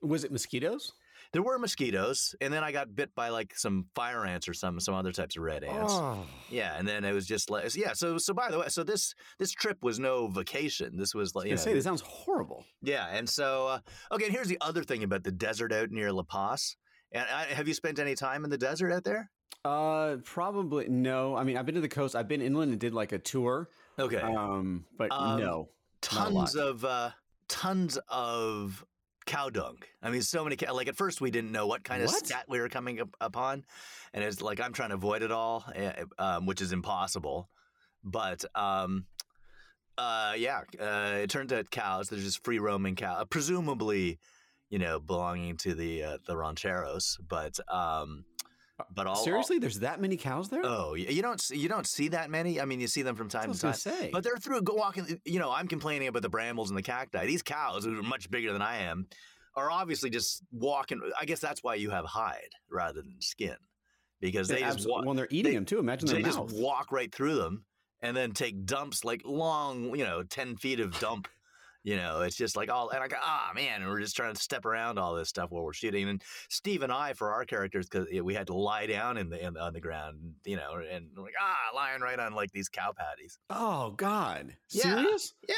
Was 0.01 0.23
it 0.23 0.31
mosquitoes? 0.31 0.93
There 1.33 1.41
were 1.41 1.57
mosquitoes, 1.59 2.35
and 2.41 2.53
then 2.53 2.63
I 2.63 2.71
got 2.71 2.95
bit 2.95 3.13
by 3.15 3.29
like 3.29 3.55
some 3.55 3.85
fire 3.95 4.25
ants 4.25 4.47
or 4.47 4.53
some 4.53 4.79
some 4.79 4.93
other 4.95 5.11
types 5.11 5.35
of 5.37 5.43
red 5.43 5.63
ants. 5.63 5.93
Oh. 5.93 6.25
Yeah, 6.49 6.75
and 6.77 6.87
then 6.87 7.03
it 7.03 7.13
was 7.13 7.25
just 7.27 7.49
like 7.49 7.75
yeah. 7.75 7.93
So 7.93 8.17
so 8.17 8.33
by 8.33 8.49
the 8.51 8.59
way, 8.59 8.67
so 8.69 8.83
this 8.83 9.13
this 9.39 9.51
trip 9.51 9.77
was 9.81 9.99
no 9.99 10.27
vacation. 10.27 10.97
This 10.97 11.13
was 11.13 11.35
like 11.35 11.45
you 11.45 11.51
know, 11.51 11.57
say 11.57 11.73
this 11.73 11.83
sounds 11.83 12.01
horrible. 12.01 12.63
yeah, 12.81 13.07
and 13.11 13.27
so 13.29 13.67
uh, 13.67 13.79
okay. 14.11 14.25
And 14.25 14.33
here's 14.33 14.47
the 14.47 14.57
other 14.61 14.83
thing 14.83 15.03
about 15.03 15.23
the 15.23 15.31
desert 15.31 15.71
out 15.71 15.91
near 15.91 16.11
La 16.11 16.23
Paz. 16.23 16.75
And 17.11 17.25
I, 17.33 17.43
have 17.45 17.67
you 17.67 17.73
spent 17.73 17.99
any 17.99 18.15
time 18.15 18.43
in 18.43 18.49
the 18.49 18.57
desert 18.57 18.91
out 18.91 19.03
there? 19.05 19.29
Uh, 19.63 20.17
probably 20.23 20.87
no. 20.89 21.35
I 21.35 21.43
mean, 21.43 21.57
I've 21.57 21.65
been 21.65 21.75
to 21.75 21.81
the 21.81 21.87
coast. 21.89 22.15
I've 22.15 22.27
been 22.27 22.41
inland 22.41 22.71
and 22.71 22.79
did 22.79 22.93
like 22.93 23.11
a 23.11 23.17
tour. 23.19 23.69
Okay, 23.99 24.21
Um, 24.21 24.85
but 24.97 25.11
Um, 25.11 25.39
no. 25.39 25.69
tons 26.01 26.55
of 26.55 26.85
uh, 26.85 27.11
tons 27.47 27.97
of 28.09 28.83
cow 29.27 29.49
dung. 29.51 29.77
I 30.01 30.09
mean, 30.09 30.23
so 30.23 30.43
many. 30.43 30.55
Cow- 30.55 30.73
like 30.73 30.87
at 30.87 30.95
first, 30.95 31.21
we 31.21 31.29
didn't 31.29 31.51
know 31.51 31.67
what 31.67 31.83
kind 31.83 32.01
of 32.01 32.07
What? 32.09 32.25
scat 32.25 32.45
we 32.49 32.59
were 32.59 32.69
coming 32.69 32.99
up, 32.99 33.09
upon, 33.21 33.63
and 34.13 34.23
it's 34.23 34.41
like 34.41 34.59
I'm 34.59 34.73
trying 34.73 34.89
to 34.89 34.95
avoid 34.95 35.21
it 35.21 35.31
all, 35.31 35.63
eh, 35.75 35.91
um, 36.17 36.45
which 36.47 36.61
is 36.61 36.71
impossible. 36.71 37.49
But 38.03 38.43
um, 38.55 39.05
uh, 39.97 40.33
yeah, 40.37 40.61
uh, 40.79 41.17
it 41.21 41.29
turns 41.29 41.53
out 41.53 41.69
cows. 41.69 42.09
There's 42.09 42.23
just 42.23 42.43
free 42.43 42.59
roaming 42.59 42.95
cow, 42.95 43.23
presumably, 43.29 44.19
you 44.69 44.79
know, 44.79 44.99
belonging 44.99 45.57
to 45.57 45.75
the 45.75 46.03
uh, 46.03 46.17
the 46.25 46.35
rancheros. 46.37 47.17
But 47.27 47.59
um, 47.71 48.25
Uh, 48.79 48.83
but 48.93 49.07
all 49.07 49.15
Seriously, 49.15 49.57
there's 49.59 49.79
that 49.79 49.99
many 49.99 50.17
cows 50.17 50.49
there? 50.49 50.61
Oh, 50.63 50.93
you 50.93 51.21
don't 51.21 51.41
see- 51.41 51.57
you 51.57 51.67
don't 51.67 51.87
see 51.87 52.09
that 52.09 52.29
many. 52.29 52.61
I 52.61 52.65
mean, 52.65 52.79
you 52.79 52.87
see 52.87 53.01
them 53.01 53.15
from 53.15 53.27
time 53.29 53.51
to 53.51 53.59
time. 53.59 53.73
say. 53.73 54.09
But 54.13 54.23
they're 54.23 54.37
through 54.37 54.61
go 54.61 54.73
walking. 54.75 55.19
You 55.25 55.39
know, 55.39 55.51
I'm 55.51 55.67
complaining 55.67 56.07
about 56.07 56.21
the 56.21 56.29
brambles 56.29 56.69
and 56.69 56.77
the 56.77 56.83
cacti. 56.83 57.25
These 57.25 57.41
cows, 57.41 57.85
who 57.85 57.97
are 57.99 58.03
much 58.03 58.29
bigger 58.29 58.53
than 58.53 58.61
I 58.61 58.77
am, 58.83 59.07
are 59.55 59.71
obviously 59.71 60.09
just 60.11 60.43
walking. 60.51 61.01
I 61.19 61.25
guess 61.25 61.39
that's 61.39 61.63
why 61.63 61.75
you 61.75 61.89
have 61.89 62.05
hide 62.05 62.49
rather 62.69 63.01
than 63.01 63.15
skin, 63.19 63.55
because 64.19 64.47
they 64.47 64.59
Yeah, 64.59 64.73
just 64.73 64.87
walk. 64.87 65.05
when 65.05 65.15
they're 65.15 65.27
eating 65.31 65.51
they- 65.51 65.55
them 65.55 65.65
too. 65.65 65.79
Imagine 65.79 66.07
They 66.09 66.21
their 66.21 66.31
just 66.31 66.39
walk 66.53 66.91
right 66.91 67.13
through 67.13 67.35
them 67.37 67.65
and 68.01 68.15
then 68.15 68.31
take 68.33 68.63
dumps 68.65 69.03
like 69.03 69.23
long, 69.25 69.95
you 69.97 70.03
know, 70.03 70.21
ten 70.21 70.55
feet 70.55 70.79
of 70.79 70.97
dump. 70.99 71.27
You 71.87 71.95
know, 71.95 72.19
it's 72.19 72.35
just 72.35 72.57
like 72.57 72.69
all, 72.69 72.89
and 72.89 73.01
I 73.01 73.07
go, 73.07 73.15
ah, 73.21 73.51
man, 73.55 73.81
and 73.81 73.89
we're 73.89 74.01
just 74.01 74.13
trying 74.13 74.33
to 74.33 74.41
step 74.41 74.65
around 74.65 74.99
all 74.99 75.15
this 75.15 75.29
stuff 75.29 75.51
while 75.51 75.63
we're 75.63 75.71
shooting. 75.71 76.09
And 76.09 76.21
Steve 76.49 76.83
and 76.83 76.91
I, 76.91 77.13
for 77.13 77.31
our 77.31 77.45
characters, 77.45 77.87
because 77.87 78.09
we 78.23 78.33
had 78.33 78.47
to 78.47 78.53
lie 78.53 78.87
down 78.87 79.15
in 79.15 79.29
the, 79.29 79.41
in 79.41 79.53
the 79.53 79.61
on 79.61 79.71
the 79.71 79.79
ground, 79.79 80.33
you 80.43 80.57
know, 80.57 80.81
and 80.91 81.07
like, 81.15 81.31
ah, 81.41 81.73
lying 81.73 82.01
right 82.01 82.19
on 82.19 82.33
like 82.33 82.51
these 82.51 82.67
cow 82.67 82.91
patties. 82.91 83.39
oh 83.49 83.91
God, 83.91 84.53
Yeah. 84.69 84.95
serious? 84.95 85.33
Yeah. 85.47 85.55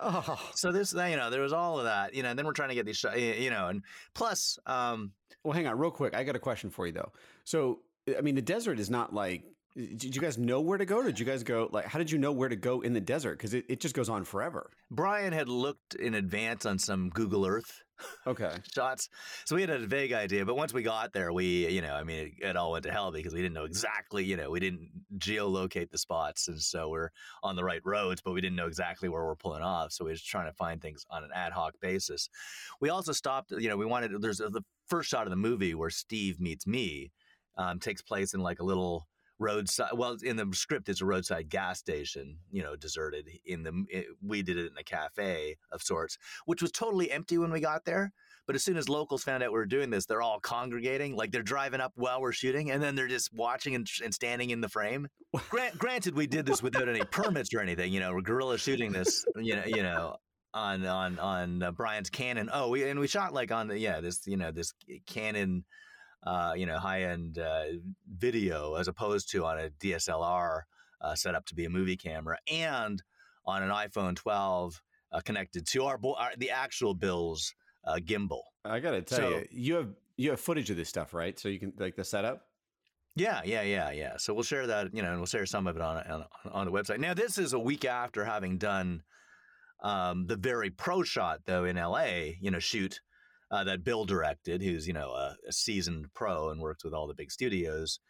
Oh, 0.00 0.50
So 0.56 0.72
this, 0.72 0.92
you 0.92 0.98
know, 1.16 1.30
there 1.30 1.42
was 1.42 1.52
all 1.52 1.78
of 1.78 1.84
that, 1.84 2.14
you 2.14 2.24
know. 2.24 2.30
And 2.30 2.36
then 2.36 2.46
we're 2.46 2.52
trying 2.52 2.70
to 2.70 2.74
get 2.74 2.84
these, 2.84 2.96
sh- 2.98 3.16
you 3.16 3.50
know, 3.50 3.68
and 3.68 3.84
plus, 4.12 4.58
um, 4.66 5.12
well, 5.44 5.52
hang 5.52 5.68
on, 5.68 5.78
real 5.78 5.92
quick. 5.92 6.16
I 6.16 6.24
got 6.24 6.34
a 6.34 6.40
question 6.40 6.68
for 6.68 6.84
you 6.84 6.92
though. 6.92 7.12
So, 7.44 7.78
I 8.18 8.22
mean, 8.22 8.34
the 8.34 8.42
desert 8.42 8.80
is 8.80 8.90
not 8.90 9.14
like. 9.14 9.44
Did 9.76 10.14
you 10.14 10.20
guys 10.20 10.38
know 10.38 10.60
where 10.60 10.78
to 10.78 10.84
go? 10.84 11.02
Did 11.02 11.18
you 11.18 11.26
guys 11.26 11.42
go 11.42 11.68
like? 11.72 11.86
How 11.86 11.98
did 11.98 12.10
you 12.10 12.18
know 12.18 12.32
where 12.32 12.48
to 12.48 12.56
go 12.56 12.80
in 12.80 12.92
the 12.92 13.00
desert? 13.00 13.38
Because 13.38 13.54
it, 13.54 13.64
it 13.68 13.80
just 13.80 13.94
goes 13.94 14.08
on 14.08 14.24
forever. 14.24 14.70
Brian 14.90 15.32
had 15.32 15.48
looked 15.48 15.94
in 15.94 16.14
advance 16.14 16.64
on 16.64 16.78
some 16.78 17.10
Google 17.10 17.44
Earth 17.44 17.82
Okay. 18.26 18.56
shots. 18.74 19.08
So 19.44 19.56
we 19.56 19.62
had 19.62 19.70
a 19.70 19.78
vague 19.78 20.12
idea, 20.12 20.44
but 20.44 20.56
once 20.56 20.72
we 20.72 20.82
got 20.82 21.12
there, 21.12 21.32
we, 21.32 21.68
you 21.68 21.82
know, 21.82 21.94
I 21.94 22.04
mean, 22.04 22.32
it, 22.40 22.46
it 22.46 22.56
all 22.56 22.72
went 22.72 22.84
to 22.84 22.92
hell 22.92 23.12
because 23.12 23.34
we 23.34 23.40
didn't 23.40 23.54
know 23.54 23.64
exactly, 23.64 24.24
you 24.24 24.36
know, 24.36 24.50
we 24.50 24.60
didn't 24.60 24.90
geolocate 25.18 25.90
the 25.90 25.98
spots. 25.98 26.48
And 26.48 26.60
so 26.60 26.88
we're 26.88 27.10
on 27.42 27.56
the 27.56 27.64
right 27.64 27.80
roads, 27.84 28.20
but 28.20 28.32
we 28.32 28.40
didn't 28.40 28.56
know 28.56 28.66
exactly 28.66 29.08
where 29.08 29.24
we're 29.24 29.36
pulling 29.36 29.62
off. 29.62 29.92
So 29.92 30.04
we 30.04 30.10
were 30.10 30.14
just 30.14 30.28
trying 30.28 30.50
to 30.50 30.56
find 30.56 30.80
things 30.80 31.04
on 31.10 31.24
an 31.24 31.30
ad 31.34 31.52
hoc 31.52 31.74
basis. 31.80 32.28
We 32.80 32.90
also 32.90 33.12
stopped, 33.12 33.52
you 33.52 33.68
know, 33.68 33.76
we 33.76 33.86
wanted, 33.86 34.20
there's 34.20 34.38
the 34.38 34.64
first 34.88 35.08
shot 35.08 35.26
of 35.26 35.30
the 35.30 35.36
movie 35.36 35.74
where 35.74 35.90
Steve 35.90 36.40
meets 36.40 36.66
me 36.66 37.12
um, 37.56 37.78
takes 37.78 38.02
place 38.02 38.34
in 38.34 38.40
like 38.40 38.60
a 38.60 38.64
little 38.64 39.06
roadside 39.44 39.90
well 39.94 40.16
in 40.22 40.36
the 40.36 40.48
script 40.52 40.88
it's 40.88 41.00
a 41.00 41.04
roadside 41.04 41.48
gas 41.48 41.78
station 41.78 42.38
you 42.50 42.62
know 42.62 42.76
deserted 42.76 43.28
in 43.44 43.62
the 43.62 43.84
it, 43.88 44.06
we 44.22 44.42
did 44.42 44.56
it 44.56 44.70
in 44.70 44.78
a 44.78 44.84
cafe 44.84 45.56
of 45.72 45.82
sorts 45.82 46.18
which 46.46 46.62
was 46.62 46.72
totally 46.72 47.10
empty 47.10 47.38
when 47.38 47.50
we 47.50 47.60
got 47.60 47.84
there 47.84 48.12
but 48.46 48.56
as 48.56 48.62
soon 48.62 48.76
as 48.76 48.88
locals 48.88 49.22
found 49.24 49.42
out 49.42 49.52
we 49.52 49.58
were 49.58 49.66
doing 49.66 49.90
this, 49.90 50.06
they're 50.06 50.22
all 50.22 50.38
congregating. 50.38 51.16
Like 51.16 51.32
they're 51.32 51.42
driving 51.42 51.80
up 51.80 51.92
while 51.94 52.20
we're 52.20 52.32
shooting, 52.32 52.70
and 52.70 52.82
then 52.82 52.94
they're 52.94 53.08
just 53.08 53.32
watching 53.32 53.74
and, 53.74 53.88
and 54.02 54.12
standing 54.12 54.50
in 54.50 54.60
the 54.60 54.68
frame. 54.68 55.08
Grant, 55.48 55.78
granted, 55.78 56.14
we 56.14 56.26
did 56.26 56.44
this 56.44 56.62
without 56.62 56.88
any 56.88 57.02
permits 57.04 57.54
or 57.54 57.60
anything. 57.60 57.92
You 57.92 58.00
know, 58.00 58.12
we're 58.12 58.20
guerrilla 58.20 58.58
shooting 58.58 58.92
this. 58.92 59.24
You 59.36 59.56
know, 59.56 59.62
you 59.66 59.82
know, 59.82 60.16
on 60.52 60.84
on 60.84 61.18
on 61.18 61.62
uh, 61.62 61.72
Brian's 61.72 62.10
Canon. 62.10 62.50
Oh, 62.52 62.68
we 62.68 62.88
and 62.88 63.00
we 63.00 63.08
shot 63.08 63.32
like 63.32 63.50
on 63.50 63.68
the 63.68 63.78
yeah 63.78 64.00
this 64.00 64.26
you 64.26 64.36
know 64.36 64.50
this 64.50 64.72
Canon. 65.06 65.64
Uh, 66.24 66.54
you 66.56 66.64
know, 66.64 66.78
high 66.78 67.02
end 67.02 67.38
uh, 67.38 67.64
video 68.16 68.74
as 68.76 68.88
opposed 68.88 69.30
to 69.30 69.44
on 69.44 69.58
a 69.58 69.68
DSLR 69.80 70.62
uh, 71.02 71.14
set 71.14 71.34
up 71.34 71.44
to 71.46 71.54
be 71.54 71.66
a 71.66 71.70
movie 71.70 71.96
camera, 71.96 72.38
and 72.50 73.02
on 73.44 73.62
an 73.62 73.68
iPhone 73.70 74.16
12 74.16 74.80
uh, 75.12 75.20
connected 75.20 75.66
to 75.66 75.84
our, 75.84 75.98
bo- 75.98 76.14
our 76.14 76.30
the 76.38 76.50
actual 76.50 76.94
Bill's 76.94 77.54
uh, 77.84 77.96
gimbal. 77.96 78.40
I 78.64 78.80
gotta 78.80 79.02
tell 79.02 79.18
So- 79.18 79.28
you, 79.30 79.46
you 79.50 79.74
have 79.74 79.88
you 80.16 80.30
have 80.30 80.40
footage 80.40 80.70
of 80.70 80.76
this 80.76 80.88
stuff, 80.88 81.12
right? 81.12 81.38
So 81.38 81.48
you 81.48 81.58
can 81.58 81.72
like 81.78 81.96
the 81.96 82.04
setup. 82.04 82.46
Yeah, 83.16 83.42
yeah, 83.44 83.62
yeah, 83.62 83.90
yeah. 83.92 84.16
So 84.16 84.32
we'll 84.32 84.42
share 84.44 84.66
that, 84.66 84.94
you 84.94 85.02
know, 85.02 85.10
and 85.10 85.18
we'll 85.18 85.26
share 85.26 85.44
some 85.46 85.66
of 85.66 85.76
it 85.76 85.82
on 85.82 85.98
on, 85.98 86.24
on 86.50 86.66
the 86.66 86.72
website. 86.72 86.98
Now, 87.00 87.14
this 87.14 87.36
is 87.36 87.52
a 87.52 87.58
week 87.58 87.84
after 87.84 88.24
having 88.24 88.56
done 88.58 89.02
um, 89.82 90.26
the 90.26 90.36
very 90.36 90.70
pro 90.70 91.02
shot, 91.02 91.40
though, 91.44 91.64
in 91.64 91.76
L.A. 91.76 92.38
You 92.40 92.50
know, 92.50 92.58
shoot 92.58 93.00
uh, 93.54 93.62
that 93.62 93.84
Bill 93.84 94.04
directed, 94.04 94.62
who's 94.62 94.88
you 94.88 94.92
know 94.92 95.10
a, 95.12 95.36
a 95.48 95.52
seasoned 95.52 96.06
pro 96.12 96.48
and 96.48 96.60
works 96.60 96.82
with 96.82 96.92
all 96.92 97.06
the 97.06 97.14
big 97.14 97.30
studios, 97.30 98.00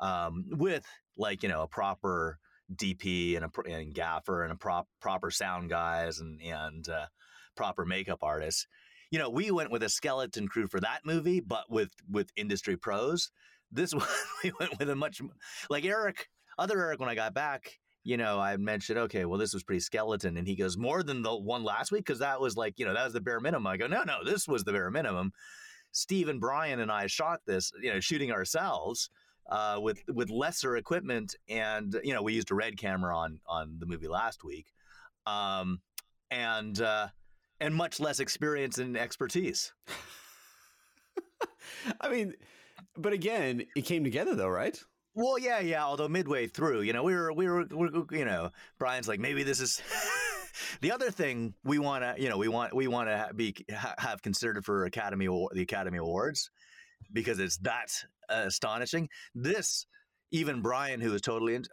um, 0.00 0.44
with 0.50 0.86
like 1.16 1.42
you 1.42 1.48
know 1.48 1.62
a 1.62 1.66
proper 1.66 2.38
DP 2.72 3.36
and 3.36 3.44
a 3.44 3.68
and 3.68 3.92
gaffer 3.92 4.44
and 4.44 4.52
a 4.52 4.56
prop 4.56 4.86
proper 5.00 5.32
sound 5.32 5.70
guys 5.70 6.20
and 6.20 6.40
and 6.40 6.88
uh, 6.88 7.06
proper 7.56 7.84
makeup 7.84 8.20
artists. 8.22 8.68
You 9.10 9.18
know, 9.18 9.28
we 9.28 9.50
went 9.50 9.72
with 9.72 9.82
a 9.82 9.88
skeleton 9.88 10.46
crew 10.46 10.68
for 10.68 10.78
that 10.78 11.00
movie, 11.04 11.40
but 11.40 11.64
with 11.68 11.90
with 12.08 12.30
industry 12.36 12.76
pros. 12.76 13.32
This 13.72 13.92
one 13.94 14.06
we 14.44 14.52
went 14.60 14.78
with 14.78 14.88
a 14.88 14.94
much 14.94 15.20
like 15.68 15.84
Eric, 15.84 16.28
other 16.58 16.78
Eric. 16.78 17.00
When 17.00 17.08
I 17.08 17.16
got 17.16 17.34
back, 17.34 17.72
you 18.04 18.16
know, 18.16 18.40
I 18.40 18.56
mentioned, 18.56 18.98
okay, 18.98 19.24
well, 19.24 19.38
this 19.38 19.54
was 19.54 19.62
pretty 19.62 19.80
skeleton, 19.80 20.36
and 20.36 20.46
he 20.46 20.56
goes 20.56 20.76
more 20.76 21.02
than 21.02 21.22
the 21.22 21.34
one 21.34 21.62
last 21.62 21.92
week 21.92 22.04
because 22.04 22.18
that 22.18 22.40
was 22.40 22.56
like, 22.56 22.78
you 22.78 22.84
know, 22.84 22.94
that 22.94 23.04
was 23.04 23.12
the 23.12 23.20
bare 23.20 23.40
minimum. 23.40 23.66
I 23.66 23.76
go, 23.76 23.86
no, 23.86 24.02
no, 24.02 24.24
this 24.24 24.48
was 24.48 24.64
the 24.64 24.72
bare 24.72 24.90
minimum. 24.90 25.32
Steve 25.92 26.28
and 26.28 26.40
Brian 26.40 26.80
and 26.80 26.90
I 26.90 27.06
shot 27.06 27.40
this, 27.46 27.72
you 27.80 27.92
know, 27.92 28.00
shooting 28.00 28.32
ourselves 28.32 29.10
uh, 29.48 29.78
with 29.80 30.02
with 30.08 30.30
lesser 30.30 30.76
equipment, 30.76 31.36
and 31.48 31.98
you 32.02 32.14
know, 32.14 32.22
we 32.22 32.32
used 32.32 32.50
a 32.50 32.54
red 32.54 32.78
camera 32.78 33.16
on 33.16 33.40
on 33.46 33.76
the 33.78 33.86
movie 33.86 34.08
last 34.08 34.44
week, 34.44 34.72
um, 35.26 35.80
and 36.30 36.80
uh, 36.80 37.08
and 37.60 37.74
much 37.74 38.00
less 38.00 38.20
experience 38.20 38.78
and 38.78 38.96
expertise. 38.96 39.72
I 42.00 42.08
mean, 42.08 42.34
but 42.96 43.12
again, 43.12 43.64
it 43.76 43.82
came 43.82 44.04
together 44.04 44.34
though, 44.34 44.48
right? 44.48 44.80
Well, 45.14 45.38
yeah, 45.38 45.60
yeah. 45.60 45.84
Although 45.84 46.08
midway 46.08 46.46
through, 46.46 46.82
you 46.82 46.92
know, 46.92 47.02
we 47.02 47.14
were, 47.14 47.32
we 47.32 47.46
were, 47.46 47.66
we 47.70 47.88
were 47.90 48.04
you 48.10 48.24
know, 48.24 48.50
Brian's 48.78 49.08
like, 49.08 49.20
maybe 49.20 49.42
this 49.42 49.60
is. 49.60 49.80
the 50.80 50.92
other 50.92 51.10
thing 51.10 51.54
we 51.64 51.78
want 51.78 52.02
to, 52.02 52.22
you 52.22 52.28
know, 52.28 52.38
we 52.38 52.48
want 52.48 52.74
we 52.74 52.86
want 52.86 53.08
to 53.08 53.30
be 53.34 53.54
ha- 53.74 53.94
have 53.98 54.22
considered 54.22 54.64
for 54.64 54.84
Academy 54.84 55.26
the 55.52 55.62
Academy 55.62 55.98
Awards 55.98 56.50
because 57.12 57.38
it's 57.38 57.58
that 57.58 57.92
uh, 58.30 58.44
astonishing. 58.46 59.08
This, 59.34 59.86
even 60.30 60.62
Brian, 60.62 61.00
who 61.00 61.10
was 61.10 61.20
totally 61.20 61.56
in, 61.56 61.64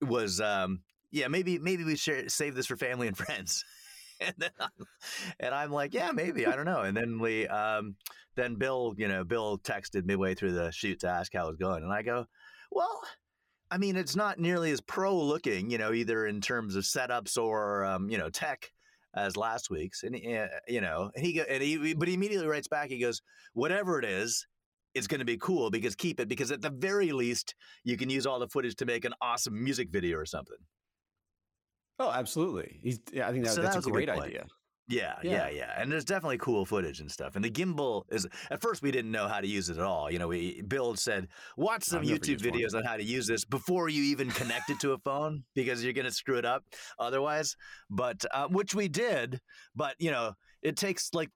was, 0.00 0.40
um, 0.40 0.82
yeah, 1.10 1.28
maybe 1.28 1.58
maybe 1.58 1.84
we 1.84 1.96
share, 1.96 2.28
save 2.28 2.54
this 2.54 2.66
for 2.66 2.76
family 2.76 3.08
and 3.08 3.16
friends. 3.18 3.64
and 4.20 4.34
then 4.38 4.50
I'm, 4.60 4.86
and 5.40 5.54
I'm 5.54 5.72
like, 5.72 5.94
yeah, 5.94 6.12
maybe 6.12 6.46
I 6.46 6.54
don't 6.54 6.64
know. 6.66 6.82
And 6.82 6.96
then 6.96 7.18
we, 7.18 7.48
um, 7.48 7.96
then 8.36 8.54
Bill, 8.54 8.94
you 8.96 9.08
know, 9.08 9.24
Bill 9.24 9.58
texted 9.58 10.04
midway 10.04 10.34
through 10.34 10.52
the 10.52 10.70
shoot 10.70 11.00
to 11.00 11.08
ask 11.08 11.32
how 11.34 11.44
it 11.46 11.48
was 11.48 11.56
going, 11.56 11.82
and 11.82 11.92
I 11.92 12.02
go, 12.02 12.26
well, 12.74 13.02
I 13.70 13.78
mean, 13.78 13.96
it's 13.96 14.16
not 14.16 14.38
nearly 14.38 14.70
as 14.70 14.80
pro 14.80 15.16
looking, 15.16 15.70
you 15.70 15.78
know, 15.78 15.92
either 15.92 16.26
in 16.26 16.40
terms 16.40 16.76
of 16.76 16.84
setups 16.84 17.38
or 17.38 17.84
um, 17.84 18.10
you 18.10 18.18
know 18.18 18.28
tech 18.28 18.70
as 19.14 19.36
last 19.36 19.70
week's, 19.70 20.02
and 20.02 20.14
uh, 20.14 20.46
you 20.68 20.80
know, 20.80 21.10
and 21.14 21.24
he, 21.24 21.40
and 21.40 21.62
he, 21.62 21.94
but 21.94 22.08
he 22.08 22.14
immediately 22.14 22.46
writes 22.46 22.68
back. 22.68 22.88
He 22.88 22.98
goes, 22.98 23.22
"Whatever 23.54 23.98
it 23.98 24.04
is, 24.04 24.46
it's 24.94 25.06
going 25.06 25.20
to 25.20 25.24
be 25.24 25.38
cool 25.38 25.70
because 25.70 25.94
keep 25.94 26.20
it 26.20 26.28
because 26.28 26.52
at 26.52 26.60
the 26.60 26.70
very 26.70 27.12
least 27.12 27.54
you 27.84 27.96
can 27.96 28.10
use 28.10 28.26
all 28.26 28.38
the 28.38 28.48
footage 28.48 28.76
to 28.76 28.86
make 28.86 29.04
an 29.04 29.14
awesome 29.20 29.62
music 29.62 29.90
video 29.90 30.18
or 30.18 30.26
something." 30.26 30.58
Oh, 31.98 32.10
absolutely. 32.10 32.80
He's. 32.82 33.00
Yeah, 33.12 33.28
I 33.28 33.32
think 33.32 33.44
that, 33.44 33.54
so 33.54 33.62
that's 33.62 33.76
that 33.76 33.86
a 33.86 33.90
great 33.90 34.08
idea. 34.08 34.44
Yeah, 34.88 35.14
yeah, 35.22 35.30
yeah, 35.30 35.48
yeah, 35.50 35.72
And 35.80 35.90
there's 35.90 36.04
definitely 36.04 36.38
cool 36.38 36.66
footage 36.66 37.00
and 37.00 37.10
stuff. 37.10 37.36
And 37.36 37.44
the 37.44 37.50
gimbal 37.50 38.02
is 38.10 38.26
at 38.50 38.60
first 38.60 38.82
we 38.82 38.90
didn't 38.90 39.12
know 39.12 39.28
how 39.28 39.40
to 39.40 39.46
use 39.46 39.68
it 39.68 39.78
at 39.78 39.84
all. 39.84 40.10
You 40.10 40.18
know, 40.18 40.28
we 40.28 40.60
Bill 40.62 40.96
said, 40.96 41.28
watch 41.56 41.84
some 41.84 42.02
YouTube 42.02 42.40
videos 42.40 42.74
on 42.74 42.84
how 42.84 42.96
to 42.96 43.04
use 43.04 43.26
this 43.26 43.44
before 43.44 43.88
you 43.88 44.02
even 44.02 44.30
connect 44.30 44.70
it 44.70 44.80
to 44.80 44.92
a 44.92 44.98
phone 44.98 45.44
because 45.54 45.84
you're 45.84 45.92
going 45.92 46.06
to 46.06 46.12
screw 46.12 46.36
it 46.36 46.44
up 46.44 46.64
otherwise. 46.98 47.56
But 47.90 48.24
uh, 48.32 48.48
which 48.48 48.74
we 48.74 48.88
did. 48.88 49.40
But 49.74 49.94
you 49.98 50.10
know, 50.10 50.32
it 50.62 50.76
takes 50.76 51.14
like 51.14 51.30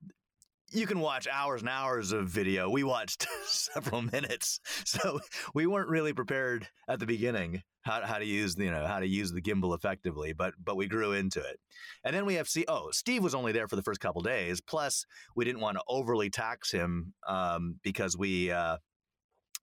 you 0.77 0.87
can 0.87 1.01
watch 1.01 1.27
hours 1.27 1.62
and 1.62 1.71
hours 1.71 2.12
of 2.12 2.29
video. 2.29 2.69
We 2.69 2.85
watched 2.85 3.27
several 3.47 4.03
minutes, 4.03 4.61
so 4.85 5.21
we 5.55 5.67
weren't 5.67 5.89
really 5.89 6.12
prepared 6.12 6.69
at 6.87 7.01
the 7.01 7.07
beginning 7.07 7.62
how, 7.83 8.03
how 8.05 8.19
to 8.19 8.27
use 8.27 8.57
you 8.59 8.71
know 8.71 8.87
how 8.87 9.01
to 9.01 9.07
use 9.07 9.33
the 9.33 9.41
gimbal 9.41 9.75
effectively. 9.75 10.35
But 10.35 10.55
but 10.62 10.77
we 10.77 10.87
grew 10.87 11.12
into 11.12 11.41
it, 11.41 11.59
and 12.05 12.15
then 12.15 12.27
we 12.27 12.35
have 12.35 12.49
see 12.49 12.67
oh 12.69 12.91
Steve 12.93 13.23
was 13.23 13.35
only 13.35 13.53
there 13.53 13.69
for 13.69 13.77
the 13.77 13.83
first 13.83 14.01
couple 14.01 14.21
days. 14.21 14.61
Plus 14.61 15.07
we 15.35 15.45
didn't 15.45 15.62
want 15.62 15.79
to 15.79 15.83
overly 15.89 16.29
tax 16.29 16.71
him 16.71 17.15
um, 17.27 17.77
because 17.83 18.17
we. 18.17 18.51
Uh, 18.51 18.77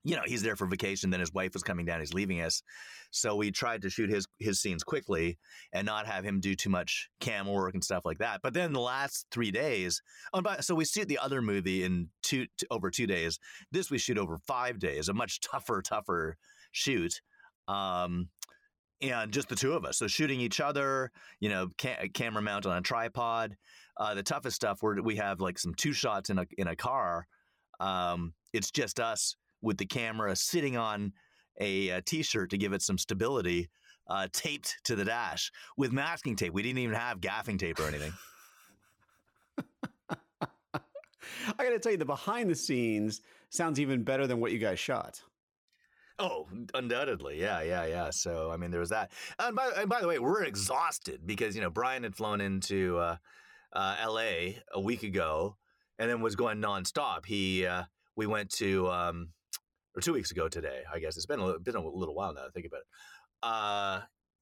you 0.04 0.14
know, 0.16 0.22
he's 0.26 0.42
there 0.42 0.54
for 0.54 0.66
vacation. 0.66 1.10
Then 1.10 1.20
his 1.20 1.32
wife 1.32 1.54
was 1.54 1.62
coming 1.62 1.86
down. 1.86 2.00
He's 2.00 2.12
leaving 2.12 2.42
us, 2.42 2.62
so 3.10 3.34
we 3.34 3.50
tried 3.50 3.82
to 3.82 3.90
shoot 3.90 4.10
his 4.10 4.26
his 4.38 4.60
scenes 4.60 4.84
quickly 4.84 5.38
and 5.72 5.86
not 5.86 6.06
have 6.06 6.24
him 6.24 6.40
do 6.40 6.54
too 6.54 6.70
much 6.70 7.08
cam 7.20 7.46
work 7.46 7.74
and 7.74 7.82
stuff 7.82 8.04
like 8.04 8.18
that. 8.18 8.40
But 8.42 8.52
then 8.52 8.72
the 8.72 8.80
last 8.80 9.26
three 9.30 9.50
days, 9.50 10.02
oh, 10.34 10.42
so 10.60 10.74
we 10.74 10.84
shoot 10.84 11.08
the 11.08 11.18
other 11.18 11.40
movie 11.40 11.84
in 11.84 12.08
two 12.22 12.46
over 12.70 12.90
two 12.90 13.06
days. 13.06 13.38
This 13.72 13.90
we 13.90 13.98
shoot 13.98 14.18
over 14.18 14.38
five 14.46 14.78
days. 14.78 15.08
A 15.08 15.14
much 15.14 15.40
tougher, 15.40 15.80
tougher 15.82 16.36
shoot. 16.72 17.20
Um, 17.66 18.28
and 19.00 19.32
just 19.32 19.48
the 19.48 19.56
two 19.56 19.72
of 19.72 19.84
us. 19.84 19.98
So 19.98 20.06
shooting 20.06 20.40
each 20.40 20.60
other, 20.60 21.10
you 21.40 21.48
know, 21.48 21.68
ca- 21.80 22.08
camera 22.12 22.42
mount 22.42 22.66
on 22.66 22.76
a 22.76 22.82
tripod. 22.82 23.56
Uh, 23.96 24.14
the 24.14 24.22
toughest 24.22 24.56
stuff 24.56 24.78
where 24.82 24.96
we 25.02 25.16
have 25.16 25.40
like 25.40 25.58
some 25.58 25.74
two 25.74 25.92
shots 25.92 26.30
in 26.30 26.38
a 26.38 26.46
in 26.58 26.68
a 26.68 26.76
car. 26.76 27.26
Um, 27.80 28.34
it's 28.52 28.70
just 28.70 29.00
us 29.00 29.36
with 29.64 29.78
the 29.78 29.86
camera 29.86 30.36
sitting 30.36 30.76
on 30.76 31.12
a 31.60 31.88
a 31.90 32.02
t-shirt 32.02 32.50
to 32.50 32.58
give 32.58 32.72
it 32.72 32.82
some 32.82 32.98
stability, 32.98 33.68
uh, 34.08 34.28
taped 34.32 34.76
to 34.84 34.96
the 34.96 35.04
dash 35.04 35.50
with 35.76 35.92
masking 35.92 36.36
tape. 36.36 36.52
We 36.52 36.62
didn't 36.62 36.78
even 36.78 36.94
have 36.94 37.20
gaffing 37.20 37.58
tape 37.58 37.80
or 37.80 37.86
anything. 37.88 38.12
I 41.58 41.64
got 41.64 41.70
to 41.70 41.78
tell 41.78 41.92
you, 41.92 41.98
the 41.98 42.04
behind 42.04 42.50
the 42.50 42.54
scenes 42.54 43.20
sounds 43.50 43.80
even 43.80 44.02
better 44.02 44.26
than 44.26 44.40
what 44.40 44.52
you 44.52 44.58
guys 44.58 44.78
shot. 44.78 45.20
Oh, 46.18 46.48
undoubtedly, 46.74 47.40
yeah, 47.40 47.62
yeah, 47.62 47.86
yeah. 47.86 48.10
So 48.10 48.50
I 48.52 48.56
mean, 48.56 48.70
there 48.70 48.80
was 48.80 48.90
that. 48.90 49.10
And 49.38 49.56
by, 49.56 49.70
and 49.76 49.88
by 49.88 50.00
the 50.00 50.06
way, 50.06 50.18
we're 50.18 50.44
exhausted 50.44 51.26
because 51.26 51.56
you 51.56 51.62
know 51.62 51.70
Brian 51.70 52.04
had 52.04 52.14
flown 52.14 52.40
into 52.40 52.98
uh, 52.98 53.16
uh, 53.72 53.96
L.A. 54.00 54.62
a 54.72 54.80
week 54.80 55.02
ago 55.02 55.56
and 55.98 56.08
then 56.08 56.20
was 56.20 56.36
going 56.36 56.58
nonstop. 56.58 57.26
He 57.26 57.66
uh, 57.66 57.84
we 58.16 58.26
went 58.26 58.50
to 58.52 58.88
um, 58.90 59.30
or 59.96 60.00
two 60.00 60.12
weeks 60.12 60.30
ago 60.30 60.48
today. 60.48 60.82
I 60.92 60.98
guess 60.98 61.16
it's 61.16 61.26
been 61.26 61.40
a, 61.40 61.58
been 61.58 61.76
a 61.76 61.86
little 61.86 62.14
while 62.14 62.34
now. 62.34 62.44
To 62.44 62.50
think 62.50 62.66
about 62.66 62.80
it. 62.80 62.86
Uh, 63.42 64.00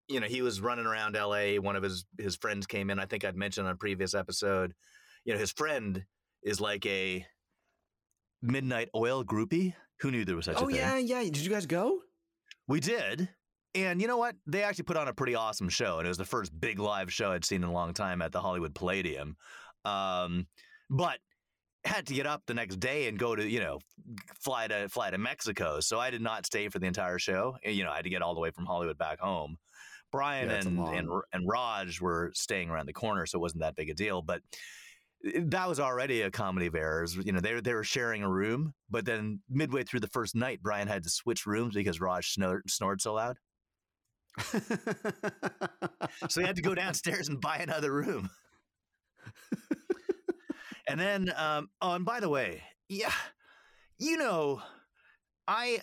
you 0.08 0.20
know, 0.20 0.26
he 0.26 0.42
was 0.42 0.60
running 0.60 0.86
around 0.86 1.16
L.A. 1.16 1.58
One 1.58 1.76
of 1.76 1.82
his 1.82 2.04
his 2.18 2.36
friends 2.36 2.66
came 2.66 2.90
in. 2.90 2.98
I 2.98 3.06
think 3.06 3.24
I'd 3.24 3.36
mentioned 3.36 3.66
on 3.66 3.74
a 3.74 3.76
previous 3.76 4.14
episode. 4.14 4.74
You 5.24 5.34
know, 5.34 5.38
his 5.38 5.52
friend 5.52 6.04
is 6.42 6.60
like 6.60 6.84
a 6.86 7.26
midnight 8.42 8.88
oil 8.94 9.24
groupie. 9.24 9.74
Who 10.00 10.10
knew 10.10 10.24
there 10.24 10.36
was 10.36 10.46
such 10.46 10.56
oh, 10.56 10.64
a 10.64 10.66
thing? 10.66 10.76
Oh 10.76 10.78
yeah, 10.78 10.98
yeah. 10.98 11.22
Did 11.22 11.38
you 11.38 11.50
guys 11.50 11.66
go? 11.66 12.00
We 12.66 12.80
did. 12.80 13.28
And 13.74 14.02
you 14.02 14.08
know 14.08 14.18
what? 14.18 14.34
They 14.46 14.62
actually 14.62 14.84
put 14.84 14.96
on 14.96 15.08
a 15.08 15.14
pretty 15.14 15.34
awesome 15.34 15.68
show, 15.68 15.98
and 15.98 16.06
it 16.06 16.08
was 16.08 16.18
the 16.18 16.24
first 16.24 16.58
big 16.58 16.78
live 16.78 17.12
show 17.12 17.32
I'd 17.32 17.44
seen 17.44 17.62
in 17.62 17.68
a 17.68 17.72
long 17.72 17.94
time 17.94 18.20
at 18.20 18.32
the 18.32 18.40
Hollywood 18.40 18.74
Palladium. 18.74 19.36
Um, 19.84 20.46
but 20.90 21.18
had 21.84 22.06
to 22.06 22.14
get 22.14 22.26
up 22.26 22.42
the 22.46 22.54
next 22.54 22.78
day 22.80 23.08
and 23.08 23.18
go 23.18 23.34
to 23.34 23.46
you 23.46 23.60
know 23.60 23.78
fly 24.40 24.66
to 24.68 24.88
fly 24.88 25.10
to 25.10 25.18
Mexico. 25.18 25.80
So 25.80 25.98
I 25.98 26.10
did 26.10 26.22
not 26.22 26.46
stay 26.46 26.68
for 26.68 26.78
the 26.78 26.86
entire 26.86 27.18
show. 27.18 27.56
You 27.64 27.84
know, 27.84 27.90
I 27.90 27.96
had 27.96 28.04
to 28.04 28.10
get 28.10 28.22
all 28.22 28.34
the 28.34 28.40
way 28.40 28.50
from 28.50 28.66
Hollywood 28.66 28.98
back 28.98 29.20
home. 29.20 29.58
Brian 30.10 30.50
yeah, 30.50 30.56
and, 30.56 30.78
and 30.78 31.08
and 31.32 31.48
Raj 31.48 32.00
were 32.00 32.30
staying 32.34 32.68
around 32.70 32.86
the 32.86 32.92
corner, 32.92 33.26
so 33.26 33.38
it 33.38 33.40
wasn't 33.40 33.62
that 33.62 33.76
big 33.76 33.88
a 33.88 33.94
deal. 33.94 34.22
But 34.22 34.42
eh, 35.24 35.40
that 35.44 35.68
was 35.68 35.80
already 35.80 36.22
a 36.22 36.30
comedy 36.30 36.66
of 36.66 36.74
errors. 36.74 37.16
You 37.16 37.32
know, 37.32 37.40
they 37.40 37.58
they 37.60 37.74
were 37.74 37.84
sharing 37.84 38.22
a 38.22 38.30
room, 38.30 38.74
but 38.90 39.04
then 39.04 39.40
midway 39.48 39.82
through 39.84 40.00
the 40.00 40.08
first 40.08 40.34
night, 40.34 40.60
Brian 40.62 40.88
had 40.88 41.02
to 41.04 41.10
switch 41.10 41.46
rooms 41.46 41.74
because 41.74 42.00
Raj 42.00 42.32
snored, 42.32 42.70
snored 42.70 43.00
so 43.00 43.14
loud. 43.14 43.38
so 46.28 46.40
he 46.40 46.46
had 46.46 46.56
to 46.56 46.62
go 46.62 46.74
downstairs 46.74 47.28
and 47.28 47.40
buy 47.40 47.56
another 47.56 47.92
room. 47.92 48.30
And 50.92 51.00
then, 51.00 51.32
um, 51.38 51.70
oh, 51.80 51.94
and 51.94 52.04
by 52.04 52.20
the 52.20 52.28
way, 52.28 52.62
yeah, 52.86 53.14
you 53.98 54.18
know, 54.18 54.60
I, 55.48 55.80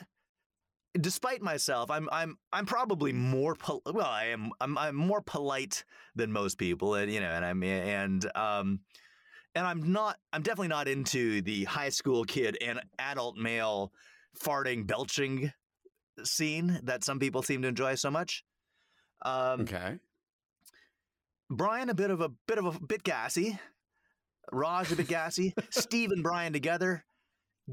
despite 0.94 1.42
myself, 1.42 1.90
I'm 1.90 2.08
I'm 2.12 2.38
I'm 2.54 2.68
probably 2.68 3.12
more 3.12 3.56
pol- 3.56 3.82
well, 3.88 4.06
I 4.06 4.26
am 4.26 4.52
I'm 4.62 4.78
I'm 4.78 4.96
more 4.96 5.22
polite 5.22 5.84
than 6.14 6.32
most 6.32 6.60
people, 6.60 6.94
and 6.94 7.12
you 7.12 7.22
know, 7.22 7.32
and 7.32 7.44
I'm 7.44 7.64
and 7.64 8.24
um, 8.38 8.82
and 9.56 9.66
I'm 9.66 9.92
not 9.92 10.18
I'm 10.32 10.44
definitely 10.44 10.68
not 10.68 10.88
into 10.88 11.42
the 11.42 11.64
high 11.64 11.90
school 11.90 12.24
kid 12.24 12.56
and 12.62 12.80
adult 13.00 13.36
male 13.36 13.92
farting 14.40 14.86
belching 14.86 15.52
scene 16.24 16.82
that 16.84 17.04
some 17.04 17.18
people 17.18 17.42
seem 17.42 17.64
to 17.64 17.68
enjoy 17.68 17.96
so 17.96 18.12
much. 18.12 18.44
Um, 19.24 19.62
okay. 19.62 19.98
Brian, 21.50 21.90
a 21.90 21.96
bit 21.96 22.12
of 22.12 22.22
a 22.22 22.30
bit 22.48 22.60
of 22.60 22.66
a 22.68 22.80
bit 22.80 23.02
gassy, 23.02 23.58
Raj 24.52 24.92
a 24.92 24.96
bit 24.96 25.08
gassy. 25.08 25.54
Steve 25.70 26.12
and 26.12 26.24
Brian 26.24 26.54
together, 26.54 27.06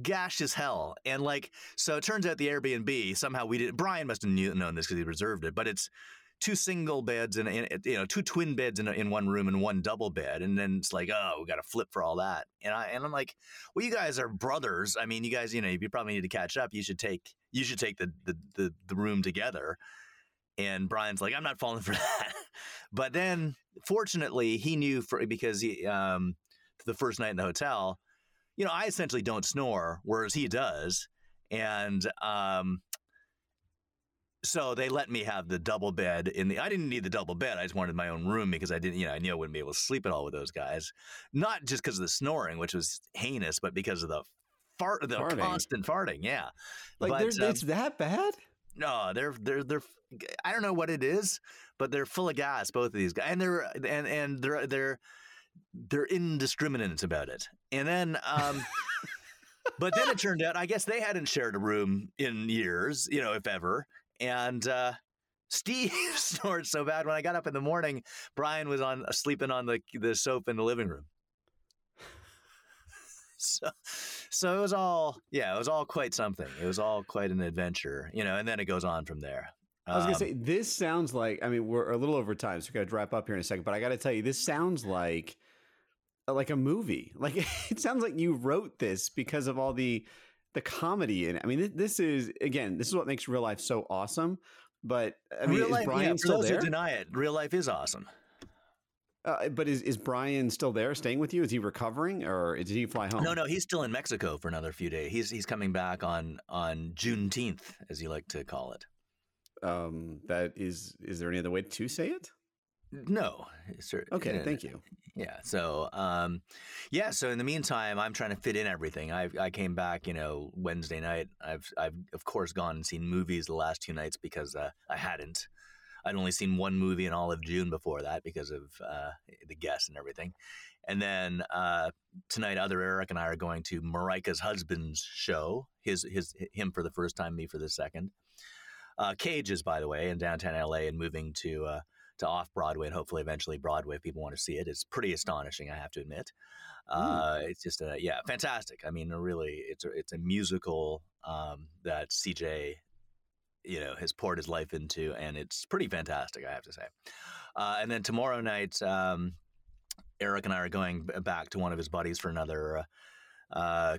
gash 0.00 0.40
as 0.40 0.52
hell. 0.52 0.96
And 1.04 1.22
like, 1.22 1.50
so 1.76 1.96
it 1.96 2.04
turns 2.04 2.26
out 2.26 2.38
the 2.38 2.48
Airbnb 2.48 3.16
somehow 3.16 3.46
we 3.46 3.58
did. 3.58 3.76
Brian 3.76 4.06
must 4.06 4.22
have 4.22 4.30
knew, 4.30 4.54
known 4.54 4.74
this 4.74 4.86
because 4.86 4.98
he 4.98 5.04
reserved 5.04 5.44
it, 5.44 5.54
but 5.54 5.68
it's 5.68 5.90
two 6.40 6.54
single 6.54 7.00
beds 7.00 7.38
and 7.38 7.48
you 7.84 7.94
know 7.94 8.04
two 8.04 8.20
twin 8.22 8.54
beds 8.54 8.78
in, 8.78 8.88
in 8.88 9.08
one 9.08 9.28
room 9.28 9.48
and 9.48 9.60
one 9.60 9.80
double 9.82 10.10
bed, 10.10 10.42
and 10.42 10.58
then 10.58 10.76
it's 10.78 10.92
like, 10.92 11.10
oh, 11.10 11.36
we 11.40 11.46
got 11.46 11.56
to 11.56 11.62
flip 11.62 11.88
for 11.90 12.02
all 12.02 12.16
that. 12.16 12.46
And 12.62 12.74
I 12.74 12.86
and 12.86 13.04
I'm 13.04 13.12
like, 13.12 13.34
well, 13.74 13.84
you 13.84 13.92
guys 13.92 14.18
are 14.18 14.28
brothers. 14.28 14.96
I 15.00 15.06
mean, 15.06 15.24
you 15.24 15.30
guys, 15.30 15.54
you 15.54 15.62
know, 15.62 15.68
you 15.68 15.88
probably 15.88 16.14
need 16.14 16.22
to 16.22 16.28
catch 16.28 16.56
up. 16.56 16.70
You 16.72 16.82
should 16.82 16.98
take 16.98 17.34
you 17.52 17.64
should 17.64 17.78
take 17.78 17.96
the 17.98 18.12
the 18.24 18.36
the, 18.54 18.74
the 18.88 18.94
room 18.94 19.22
together. 19.22 19.76
And 20.58 20.88
Brian's 20.88 21.20
like, 21.20 21.34
I'm 21.34 21.42
not 21.42 21.58
falling 21.58 21.82
for 21.82 21.92
that. 21.92 22.32
but 22.92 23.12
then, 23.12 23.56
fortunately, 23.84 24.56
he 24.56 24.76
knew 24.76 25.02
for 25.02 25.24
because 25.26 25.60
he 25.60 25.86
um, 25.86 26.34
the 26.84 26.94
first 26.94 27.20
night 27.20 27.30
in 27.30 27.36
the 27.36 27.42
hotel, 27.42 27.98
you 28.56 28.64
know, 28.64 28.70
I 28.72 28.84
essentially 28.84 29.22
don't 29.22 29.44
snore, 29.44 30.00
whereas 30.04 30.34
he 30.34 30.48
does. 30.48 31.08
And 31.50 32.02
um, 32.22 32.80
so 34.46 34.74
they 34.74 34.88
let 34.88 35.10
me 35.10 35.24
have 35.24 35.48
the 35.48 35.58
double 35.58 35.92
bed 35.92 36.28
in 36.28 36.48
the. 36.48 36.58
I 36.58 36.68
didn't 36.68 36.88
need 36.88 37.04
the 37.04 37.10
double 37.10 37.34
bed. 37.34 37.58
I 37.58 37.62
just 37.62 37.74
wanted 37.74 37.94
my 37.94 38.08
own 38.08 38.26
room 38.26 38.50
because 38.50 38.72
I 38.72 38.78
didn't, 38.78 38.98
you 38.98 39.06
know, 39.06 39.12
I 39.12 39.18
knew 39.18 39.32
I 39.32 39.34
wouldn't 39.34 39.52
be 39.52 39.58
able 39.58 39.72
to 39.72 39.78
sleep 39.78 40.06
at 40.06 40.12
all 40.12 40.24
with 40.24 40.34
those 40.34 40.50
guys. 40.50 40.92
Not 41.32 41.64
just 41.64 41.82
because 41.82 41.98
of 41.98 42.02
the 42.02 42.08
snoring, 42.08 42.58
which 42.58 42.74
was 42.74 43.00
heinous, 43.14 43.58
but 43.60 43.74
because 43.74 44.02
of 44.02 44.08
the 44.08 44.22
fart, 44.78 45.08
the 45.08 45.16
farting. 45.16 45.38
constant 45.38 45.84
farting. 45.84 46.18
Yeah, 46.20 46.48
like 47.00 47.10
but, 47.10 47.22
um, 47.22 47.50
it's 47.50 47.62
that 47.62 47.98
bad. 47.98 48.34
No, 48.76 49.12
they're 49.14 49.34
they're 49.40 49.64
they're. 49.64 49.82
I 50.44 50.52
don't 50.52 50.62
know 50.62 50.72
what 50.72 50.90
it 50.90 51.02
is, 51.02 51.40
but 51.78 51.90
they're 51.90 52.06
full 52.06 52.28
of 52.28 52.36
gas. 52.36 52.70
Both 52.70 52.86
of 52.86 52.92
these 52.92 53.12
guys, 53.12 53.26
and 53.28 53.40
they're 53.40 53.66
and 53.84 54.06
and 54.06 54.42
they're 54.42 54.66
they're 54.66 55.00
they're 55.75 56.05
indiscriminate 56.05 57.03
about 57.03 57.29
it. 57.29 57.47
And 57.73 57.87
then, 57.87 58.19
um, 58.27 58.64
but 59.79 59.95
then 59.95 60.09
it 60.09 60.19
turned 60.19 60.42
out, 60.42 60.57
I 60.57 60.66
guess 60.66 60.85
they 60.85 61.01
hadn't 61.01 61.27
shared 61.27 61.55
a 61.55 61.59
room 61.59 62.09
in 62.19 62.49
years, 62.49 63.09
you 63.11 63.21
know, 63.21 63.33
if 63.33 63.47
ever. 63.47 63.87
And 64.21 64.66
uh, 64.66 64.92
Steve 65.49 65.92
snored 66.14 66.66
so 66.66 66.85
bad 66.85 67.07
when 67.07 67.14
I 67.14 67.23
got 67.23 67.37
up 67.37 67.47
in 67.47 67.55
the 67.55 67.61
morning, 67.61 68.03
Brian 68.35 68.69
was 68.69 68.81
on 68.81 69.05
sleeping 69.11 69.51
on 69.51 69.66
the 69.66 69.81
the 69.95 70.14
sofa 70.14 70.51
in 70.51 70.57
the 70.57 70.64
living 70.64 70.88
room. 70.88 71.05
so, 73.38 73.69
so 74.31 74.59
it 74.59 74.61
was 74.61 74.73
all, 74.73 75.19
yeah, 75.31 75.55
it 75.55 75.59
was 75.59 75.69
all 75.69 75.85
quite 75.85 76.14
something. 76.14 76.49
It 76.61 76.66
was 76.66 76.79
all 76.79 77.03
quite 77.05 77.31
an 77.31 77.40
adventure, 77.40 78.11
you 78.14 78.25
know. 78.25 78.37
And 78.37 78.47
then 78.47 78.61
it 78.61 78.64
goes 78.64 78.85
on 78.85 79.05
from 79.05 79.21
there. 79.21 79.49
I 79.87 79.97
was 79.97 80.05
gonna 80.05 80.16
um, 80.16 80.19
say 80.19 80.33
this 80.33 80.75
sounds 80.75 81.14
like. 81.14 81.38
I 81.42 81.49
mean, 81.49 81.66
we're 81.66 81.92
a 81.92 81.97
little 81.97 82.16
over 82.16 82.35
time, 82.35 82.61
so 82.61 82.71
we 82.73 82.81
got 82.81 82.88
to 82.88 82.95
wrap 82.95 83.14
up 83.14 83.27
here 83.27 83.37
in 83.37 83.40
a 83.40 83.45
second. 83.45 83.64
But 83.64 83.75
I 83.75 83.81
got 83.81 83.90
to 83.90 83.97
tell 83.97 84.12
you, 84.12 84.23
this 84.23 84.45
sounds 84.45 84.85
like 84.85 85.37
like 86.32 86.50
a 86.50 86.56
movie. 86.56 87.12
Like 87.16 87.36
it 87.70 87.80
sounds 87.80 88.02
like 88.02 88.18
you 88.18 88.34
wrote 88.34 88.78
this 88.78 89.08
because 89.08 89.46
of 89.46 89.58
all 89.58 89.72
the 89.72 90.04
the 90.54 90.60
comedy 90.60 91.28
in 91.28 91.36
it. 91.36 91.42
I 91.44 91.46
mean, 91.46 91.72
this 91.74 92.00
is 92.00 92.32
again, 92.40 92.78
this 92.78 92.88
is 92.88 92.94
what 92.94 93.06
makes 93.06 93.28
real 93.28 93.42
life 93.42 93.60
so 93.60 93.86
awesome. 93.90 94.38
But 94.82 95.14
I 95.40 95.46
mean, 95.46 95.58
real 95.58 95.70
life, 95.70 95.86
Brian 95.86 96.10
yeah, 96.10 96.14
still 96.16 96.42
there? 96.42 96.60
Deny 96.60 96.90
it. 96.90 97.08
Real 97.12 97.32
life 97.32 97.54
is 97.54 97.68
awesome. 97.68 98.06
Uh, 99.24 99.48
but 99.48 99.68
is, 99.68 99.82
is 99.82 99.96
Brian 99.96 100.48
still 100.48 100.70
there, 100.70 100.94
staying 100.94 101.18
with 101.18 101.34
you? 101.34 101.42
Is 101.42 101.50
he 101.50 101.58
recovering, 101.58 102.24
or 102.24 102.56
did 102.56 102.68
he 102.68 102.86
fly 102.86 103.08
home? 103.08 103.24
No, 103.24 103.34
no, 103.34 103.44
he's 103.44 103.64
still 103.64 103.82
in 103.82 103.90
Mexico 103.90 104.38
for 104.38 104.46
another 104.46 104.72
few 104.72 104.88
days. 104.88 105.10
He's 105.10 105.28
he's 105.28 105.46
coming 105.46 105.72
back 105.72 106.04
on 106.04 106.38
on 106.48 106.92
Juneteenth, 106.94 107.62
as 107.90 108.00
you 108.00 108.08
like 108.08 108.28
to 108.28 108.44
call 108.44 108.72
it. 108.72 108.84
Um, 109.66 110.20
that 110.28 110.52
is. 110.54 110.94
Is 111.02 111.18
there 111.18 111.28
any 111.28 111.40
other 111.40 111.50
way 111.50 111.62
to 111.62 111.88
say 111.88 112.08
it? 112.08 112.30
No. 113.06 113.46
Sir, 113.80 114.04
okay, 114.12 114.40
thank 114.44 114.62
you. 114.62 114.80
Yeah. 115.14 115.37
So, 115.42 115.88
um, 115.92 116.42
yeah. 116.90 117.11
So 117.11 117.30
in 117.30 117.38
the 117.38 117.44
meantime, 117.44 117.98
I'm 117.98 118.12
trying 118.12 118.30
to 118.30 118.37
fit 118.37 118.56
in 118.56 118.66
everything. 118.66 119.12
I 119.12 119.30
I 119.40 119.50
came 119.50 119.74
back, 119.74 120.06
you 120.06 120.14
know, 120.14 120.50
Wednesday 120.54 121.00
night. 121.00 121.28
I've 121.40 121.68
I've 121.76 121.94
of 122.12 122.24
course 122.24 122.52
gone 122.52 122.76
and 122.76 122.87
seen 122.87 123.02
movies 123.02 123.46
the 123.46 123.54
last 123.54 123.82
two 123.82 123.92
nights 123.92 124.16
because 124.16 124.54
uh, 124.54 124.70
I 124.90 124.96
hadn't. 124.96 125.48
I'd 126.04 126.14
only 126.14 126.32
seen 126.32 126.56
one 126.56 126.78
movie 126.78 127.06
in 127.06 127.12
all 127.12 127.32
of 127.32 127.42
June 127.42 127.68
before 127.68 128.00
that 128.02 128.22
because 128.22 128.50
of 128.50 128.62
uh, 128.87 129.11
the 129.48 129.56
guests 129.56 129.88
and 129.88 129.98
everything. 129.98 130.32
And 130.87 131.02
then 131.02 131.42
uh, 131.52 131.90
tonight, 132.28 132.59
other 132.59 132.80
Eric 132.80 133.11
and 133.11 133.18
I 133.18 133.26
are 133.26 133.37
going 133.37 133.64
to 133.64 133.82
Marika's 133.82 134.38
husband's 134.38 135.00
show. 135.00 135.66
His 135.82 136.06
his 136.11 136.35
him 136.52 136.70
for 136.70 136.82
the 136.82 136.92
first 136.92 137.16
time, 137.16 137.35
me 137.35 137.46
for 137.46 137.59
the 137.59 137.68
second. 137.68 138.11
Uh, 138.98 139.14
Cages, 139.18 139.62
by 139.62 139.80
the 139.80 139.88
way, 139.88 140.11
in 140.11 140.18
downtown 140.18 140.54
LA, 140.54 140.87
and 140.87 140.96
moving 140.96 141.32
to 141.38 141.66
uh, 141.66 141.80
to 142.18 142.29
off 142.29 142.52
Broadway 142.55 142.87
and 142.87 142.94
hopefully 142.94 143.22
eventually 143.22 143.59
Broadway 143.59 143.96
if 143.96 144.02
people 144.02 144.22
want 144.22 144.35
to 144.35 144.40
see 144.40 144.55
it. 144.55 144.68
It's 144.68 144.85
pretty 144.85 145.12
astonishing, 145.12 145.70
I 145.70 145.76
have 145.76 145.90
to 145.92 146.00
admit. 146.00 146.33
Uh, 146.88 147.40
it's 147.42 147.62
just 147.62 147.81
a 147.81 147.96
yeah, 147.98 148.18
fantastic. 148.26 148.81
I 148.87 148.90
mean, 148.90 149.11
really, 149.11 149.62
it's 149.68 149.85
a, 149.85 149.90
it's 149.90 150.12
a 150.12 150.18
musical 150.18 151.02
um, 151.24 151.66
that 151.83 152.11
CJ, 152.11 152.74
you 153.64 153.81
know, 153.81 153.94
has 153.98 154.12
poured 154.12 154.38
his 154.38 154.48
life 154.48 154.72
into, 154.72 155.12
and 155.14 155.37
it's 155.37 155.64
pretty 155.64 155.88
fantastic, 155.88 156.44
I 156.46 156.52
have 156.52 156.62
to 156.62 156.72
say. 156.72 156.85
Uh, 157.57 157.79
and 157.81 157.90
then 157.90 158.02
tomorrow 158.02 158.40
night, 158.40 158.81
um, 158.83 159.33
Eric 160.20 160.44
and 160.44 160.55
I 160.55 160.59
are 160.59 160.68
going 160.68 161.09
back 161.22 161.50
to 161.50 161.59
one 161.59 161.72
of 161.72 161.79
his 161.79 161.88
buddies 161.88 162.18
for 162.18 162.29
another. 162.29 162.85
Uh, 163.52 163.98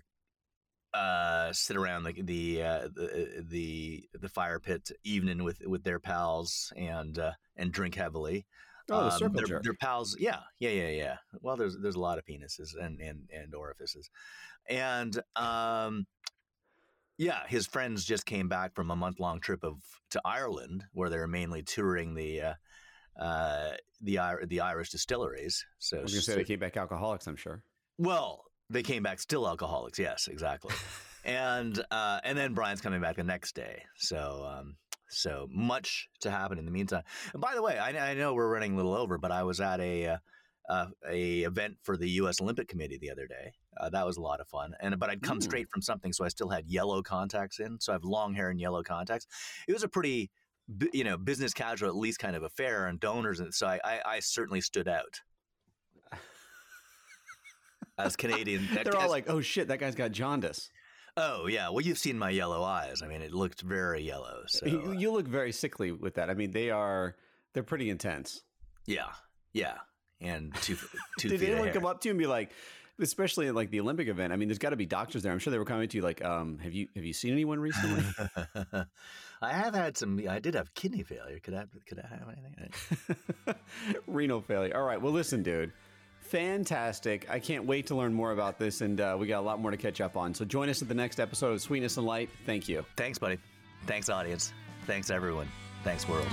uh, 0.98 1.54
sit 1.54 1.78
around 1.78 2.04
the 2.04 2.22
the, 2.22 2.64
uh, 2.64 2.88
the 2.94 3.46
the 3.48 4.10
the 4.20 4.30
fire 4.30 4.60
pit 4.60 4.92
evening 5.04 5.44
with 5.44 5.62
with 5.66 5.84
their 5.84 6.00
pals 6.00 6.74
and 6.76 7.20
uh, 7.20 7.32
and 7.56 7.72
drink 7.72 7.96
heavily. 7.96 8.46
Oh, 8.90 9.04
the 9.04 9.12
circle 9.12 9.40
um, 9.40 9.46
jerk. 9.46 9.64
they're 9.64 9.74
pals. 9.74 10.16
Yeah, 10.20 10.40
yeah, 10.60 10.70
yeah, 10.72 10.90
yeah. 10.90 11.18
Well, 11.42 11.58
there's 11.58 11.78
there's 11.78 11.96
a 11.96 12.00
lot 12.00 12.18
of 12.18 12.26
penises 12.26 12.76
and 12.80 13.00
and 13.00 13.30
and 13.32 13.54
orifices, 13.54 14.10
and 14.68 15.20
um, 15.36 16.08
yeah, 17.18 17.46
his 17.48 17.68
friends 17.68 18.04
just 18.04 18.26
came 18.26 18.48
back 18.48 18.74
from 18.74 18.90
a 18.90 18.96
month 18.96 19.20
long 19.20 19.40
trip 19.40 19.64
of 19.64 19.78
to 20.12 20.22
Ireland 20.26 20.86
where 20.94 21.10
they 21.10 21.18
were 21.18 21.28
mainly 21.28 21.64
touring 21.64 22.16
the. 22.16 22.42
Uh, 22.42 22.54
uh, 23.20 23.72
the 24.00 24.20
the 24.46 24.60
Irish 24.60 24.92
distilleries. 24.92 25.66
So 25.80 25.98
I 25.98 26.02
was 26.04 26.12
going 26.12 26.20
to 26.20 26.24
say 26.24 26.36
they 26.36 26.44
came 26.44 26.60
back 26.60 26.78
alcoholics. 26.78 27.26
I'm 27.26 27.36
sure. 27.36 27.64
Well, 27.98 28.44
they 28.70 28.84
came 28.84 29.04
back 29.04 29.20
still 29.20 29.48
alcoholics. 29.48 30.00
Yes, 30.00 30.28
exactly. 30.28 30.74
and 31.26 31.84
uh, 31.92 32.20
and 32.24 32.38
then 32.38 32.54
Brian's 32.54 32.82
coming 32.82 33.02
back 33.02 33.16
the 33.18 33.24
next 33.24 33.56
day. 33.56 33.84
So 33.98 34.48
um, 34.50 34.76
so 35.10 35.48
much 35.52 36.10
to 36.22 36.32
happen 36.32 36.58
in 36.58 36.66
the 36.66 36.72
meantime. 36.72 37.04
And 37.34 37.42
by 37.42 37.56
the 37.56 37.62
way, 37.62 37.78
I, 37.78 38.12
I 38.12 38.14
know 38.14 38.34
we're 38.34 38.52
running 38.52 38.74
a 38.74 38.76
little 38.76 38.96
over, 38.96 39.18
but 39.18 39.32
I 39.32 39.44
was 39.44 39.62
at 39.62 39.80
a 39.80 40.08
uh, 40.08 40.18
uh, 40.70 40.88
a 41.10 41.44
event 41.44 41.78
for 41.82 41.96
the 41.96 42.10
U.S. 42.12 42.42
Olympic 42.42 42.68
Committee 42.68 42.98
the 42.98 43.10
other 43.10 43.28
day. 43.28 43.54
Uh, 43.80 43.90
that 43.90 44.06
was 44.06 44.18
a 44.18 44.22
lot 44.22 44.42
of 44.42 44.48
fun. 44.48 44.74
And 44.82 45.00
but 45.00 45.10
I'd 45.10 45.22
come 45.22 45.38
Ooh. 45.38 45.42
straight 45.42 45.70
from 45.70 45.82
something, 45.82 46.12
so 46.12 46.26
I 46.26 46.28
still 46.30 46.50
had 46.50 46.68
yellow 46.68 47.02
contacts 47.02 47.60
in. 47.60 47.80
So 47.80 47.94
I 47.94 47.96
have 47.96 48.04
long 48.04 48.34
hair 48.34 48.50
and 48.50 48.60
yellow 48.60 48.84
contacts. 48.84 49.28
It 49.68 49.74
was 49.74 49.84
a 49.84 49.88
pretty 49.88 50.30
you 50.92 51.06
know 51.06 51.18
business 51.18 51.54
casual 51.54 51.88
at 51.90 51.96
least 51.96 52.20
kind 52.20 52.36
of 52.36 52.44
affair 52.44 52.88
and 52.88 53.00
donors, 53.00 53.40
and 53.40 53.54
so 53.54 53.68
I, 53.68 53.80
I, 53.84 54.02
I 54.06 54.20
certainly 54.20 54.62
stood 54.62 54.88
out 54.88 55.22
as 57.98 58.16
Canadian. 58.16 58.68
They're 58.84 58.96
all 58.96 59.10
like, 59.10 59.30
"Oh 59.30 59.42
shit, 59.42 59.70
that 59.70 59.80
guy's 59.80 59.96
got 59.96 60.12
jaundice." 60.12 60.70
Oh 61.16 61.48
yeah, 61.48 61.70
well 61.70 61.82
you've 61.82 61.98
seen 61.98 62.18
my 62.18 62.30
yellow 62.30 62.64
eyes. 62.64 63.02
I 63.02 63.08
mean, 63.08 63.22
it 63.22 63.34
looked 63.34 63.62
very 63.62 64.04
yellow. 64.04 64.44
So 64.48 64.66
you, 64.68 64.84
uh, 64.88 64.92
you 64.92 65.12
look 65.12 65.28
very 65.28 65.52
sickly 65.52 65.92
with 65.92 66.16
that. 66.16 66.30
I 66.30 66.36
mean, 66.36 66.52
they 66.52 66.70
are 66.70 67.16
they're 67.54 67.64
pretty 67.64 67.90
intense. 67.90 68.44
yeah, 68.86 69.08
yeah, 69.54 69.78
and 70.22 70.54
two 70.62 70.78
two 71.20 71.30
Did 71.30 71.44
anyone 71.44 71.72
come 71.72 71.86
up 71.86 72.02
to 72.02 72.10
you 72.10 72.12
and 72.12 72.20
be 72.20 72.28
like, 72.28 72.52
especially 73.00 73.48
at 73.48 73.56
like 73.56 73.72
the 73.72 73.80
Olympic 73.80 74.08
event? 74.10 74.32
I 74.32 74.36
mean, 74.36 74.48
there's 74.48 74.60
got 74.60 74.70
to 74.70 74.76
be 74.76 74.86
doctors 74.86 75.24
there. 75.24 75.32
I'm 75.32 75.40
sure 75.40 75.50
they 75.50 75.60
were 75.60 75.66
coming 75.66 75.90
to 75.90 75.98
you 75.98 76.04
like, 76.04 76.24
um, 76.24 76.60
"Have 76.60 76.74
you 76.74 76.88
have 76.96 77.04
you 77.04 77.14
seen 77.14 77.32
anyone 77.32 77.60
recently?" 77.60 78.04
I 79.42 79.54
have 79.54 79.74
had 79.74 79.98
some. 79.98 80.22
I 80.30 80.40
did 80.40 80.54
have 80.56 80.74
kidney 80.74 81.04
failure. 81.04 81.40
Could 81.40 81.54
I? 81.56 81.66
Could 81.88 82.00
I 82.00 82.08
have 82.08 82.28
anything? 82.28 83.56
Renal 84.08 84.42
failure. 84.42 84.76
All 84.76 84.84
right. 84.84 85.02
Well, 85.02 85.14
listen, 85.14 85.44
dude. 85.44 85.74
Fantastic. 86.20 87.30
I 87.30 87.40
can't 87.40 87.66
wait 87.66 87.88
to 87.88 87.96
learn 87.96 88.14
more 88.14 88.32
about 88.32 88.60
this, 88.60 88.82
and 88.82 89.00
uh, 89.00 89.16
we 89.18 89.28
got 89.28 89.40
a 89.40 89.46
lot 89.46 89.62
more 89.62 89.72
to 89.72 89.78
catch 89.78 90.02
up 90.02 90.18
on. 90.18 90.34
So 90.34 90.44
join 90.44 90.70
us 90.70 90.82
at 90.82 90.88
the 90.88 90.94
next 90.94 91.20
episode 91.20 91.54
of 91.54 91.62
Sweetness 91.62 91.98
and 91.98 92.06
Light. 92.06 92.30
Thank 92.46 92.68
you. 92.68 92.86
Thanks, 92.98 93.18
buddy. 93.18 93.38
Thanks, 93.86 94.10
audience. 94.10 94.52
Thanks, 94.86 95.10
everyone. 95.10 95.48
Thanks, 95.84 96.08
world. 96.08 96.28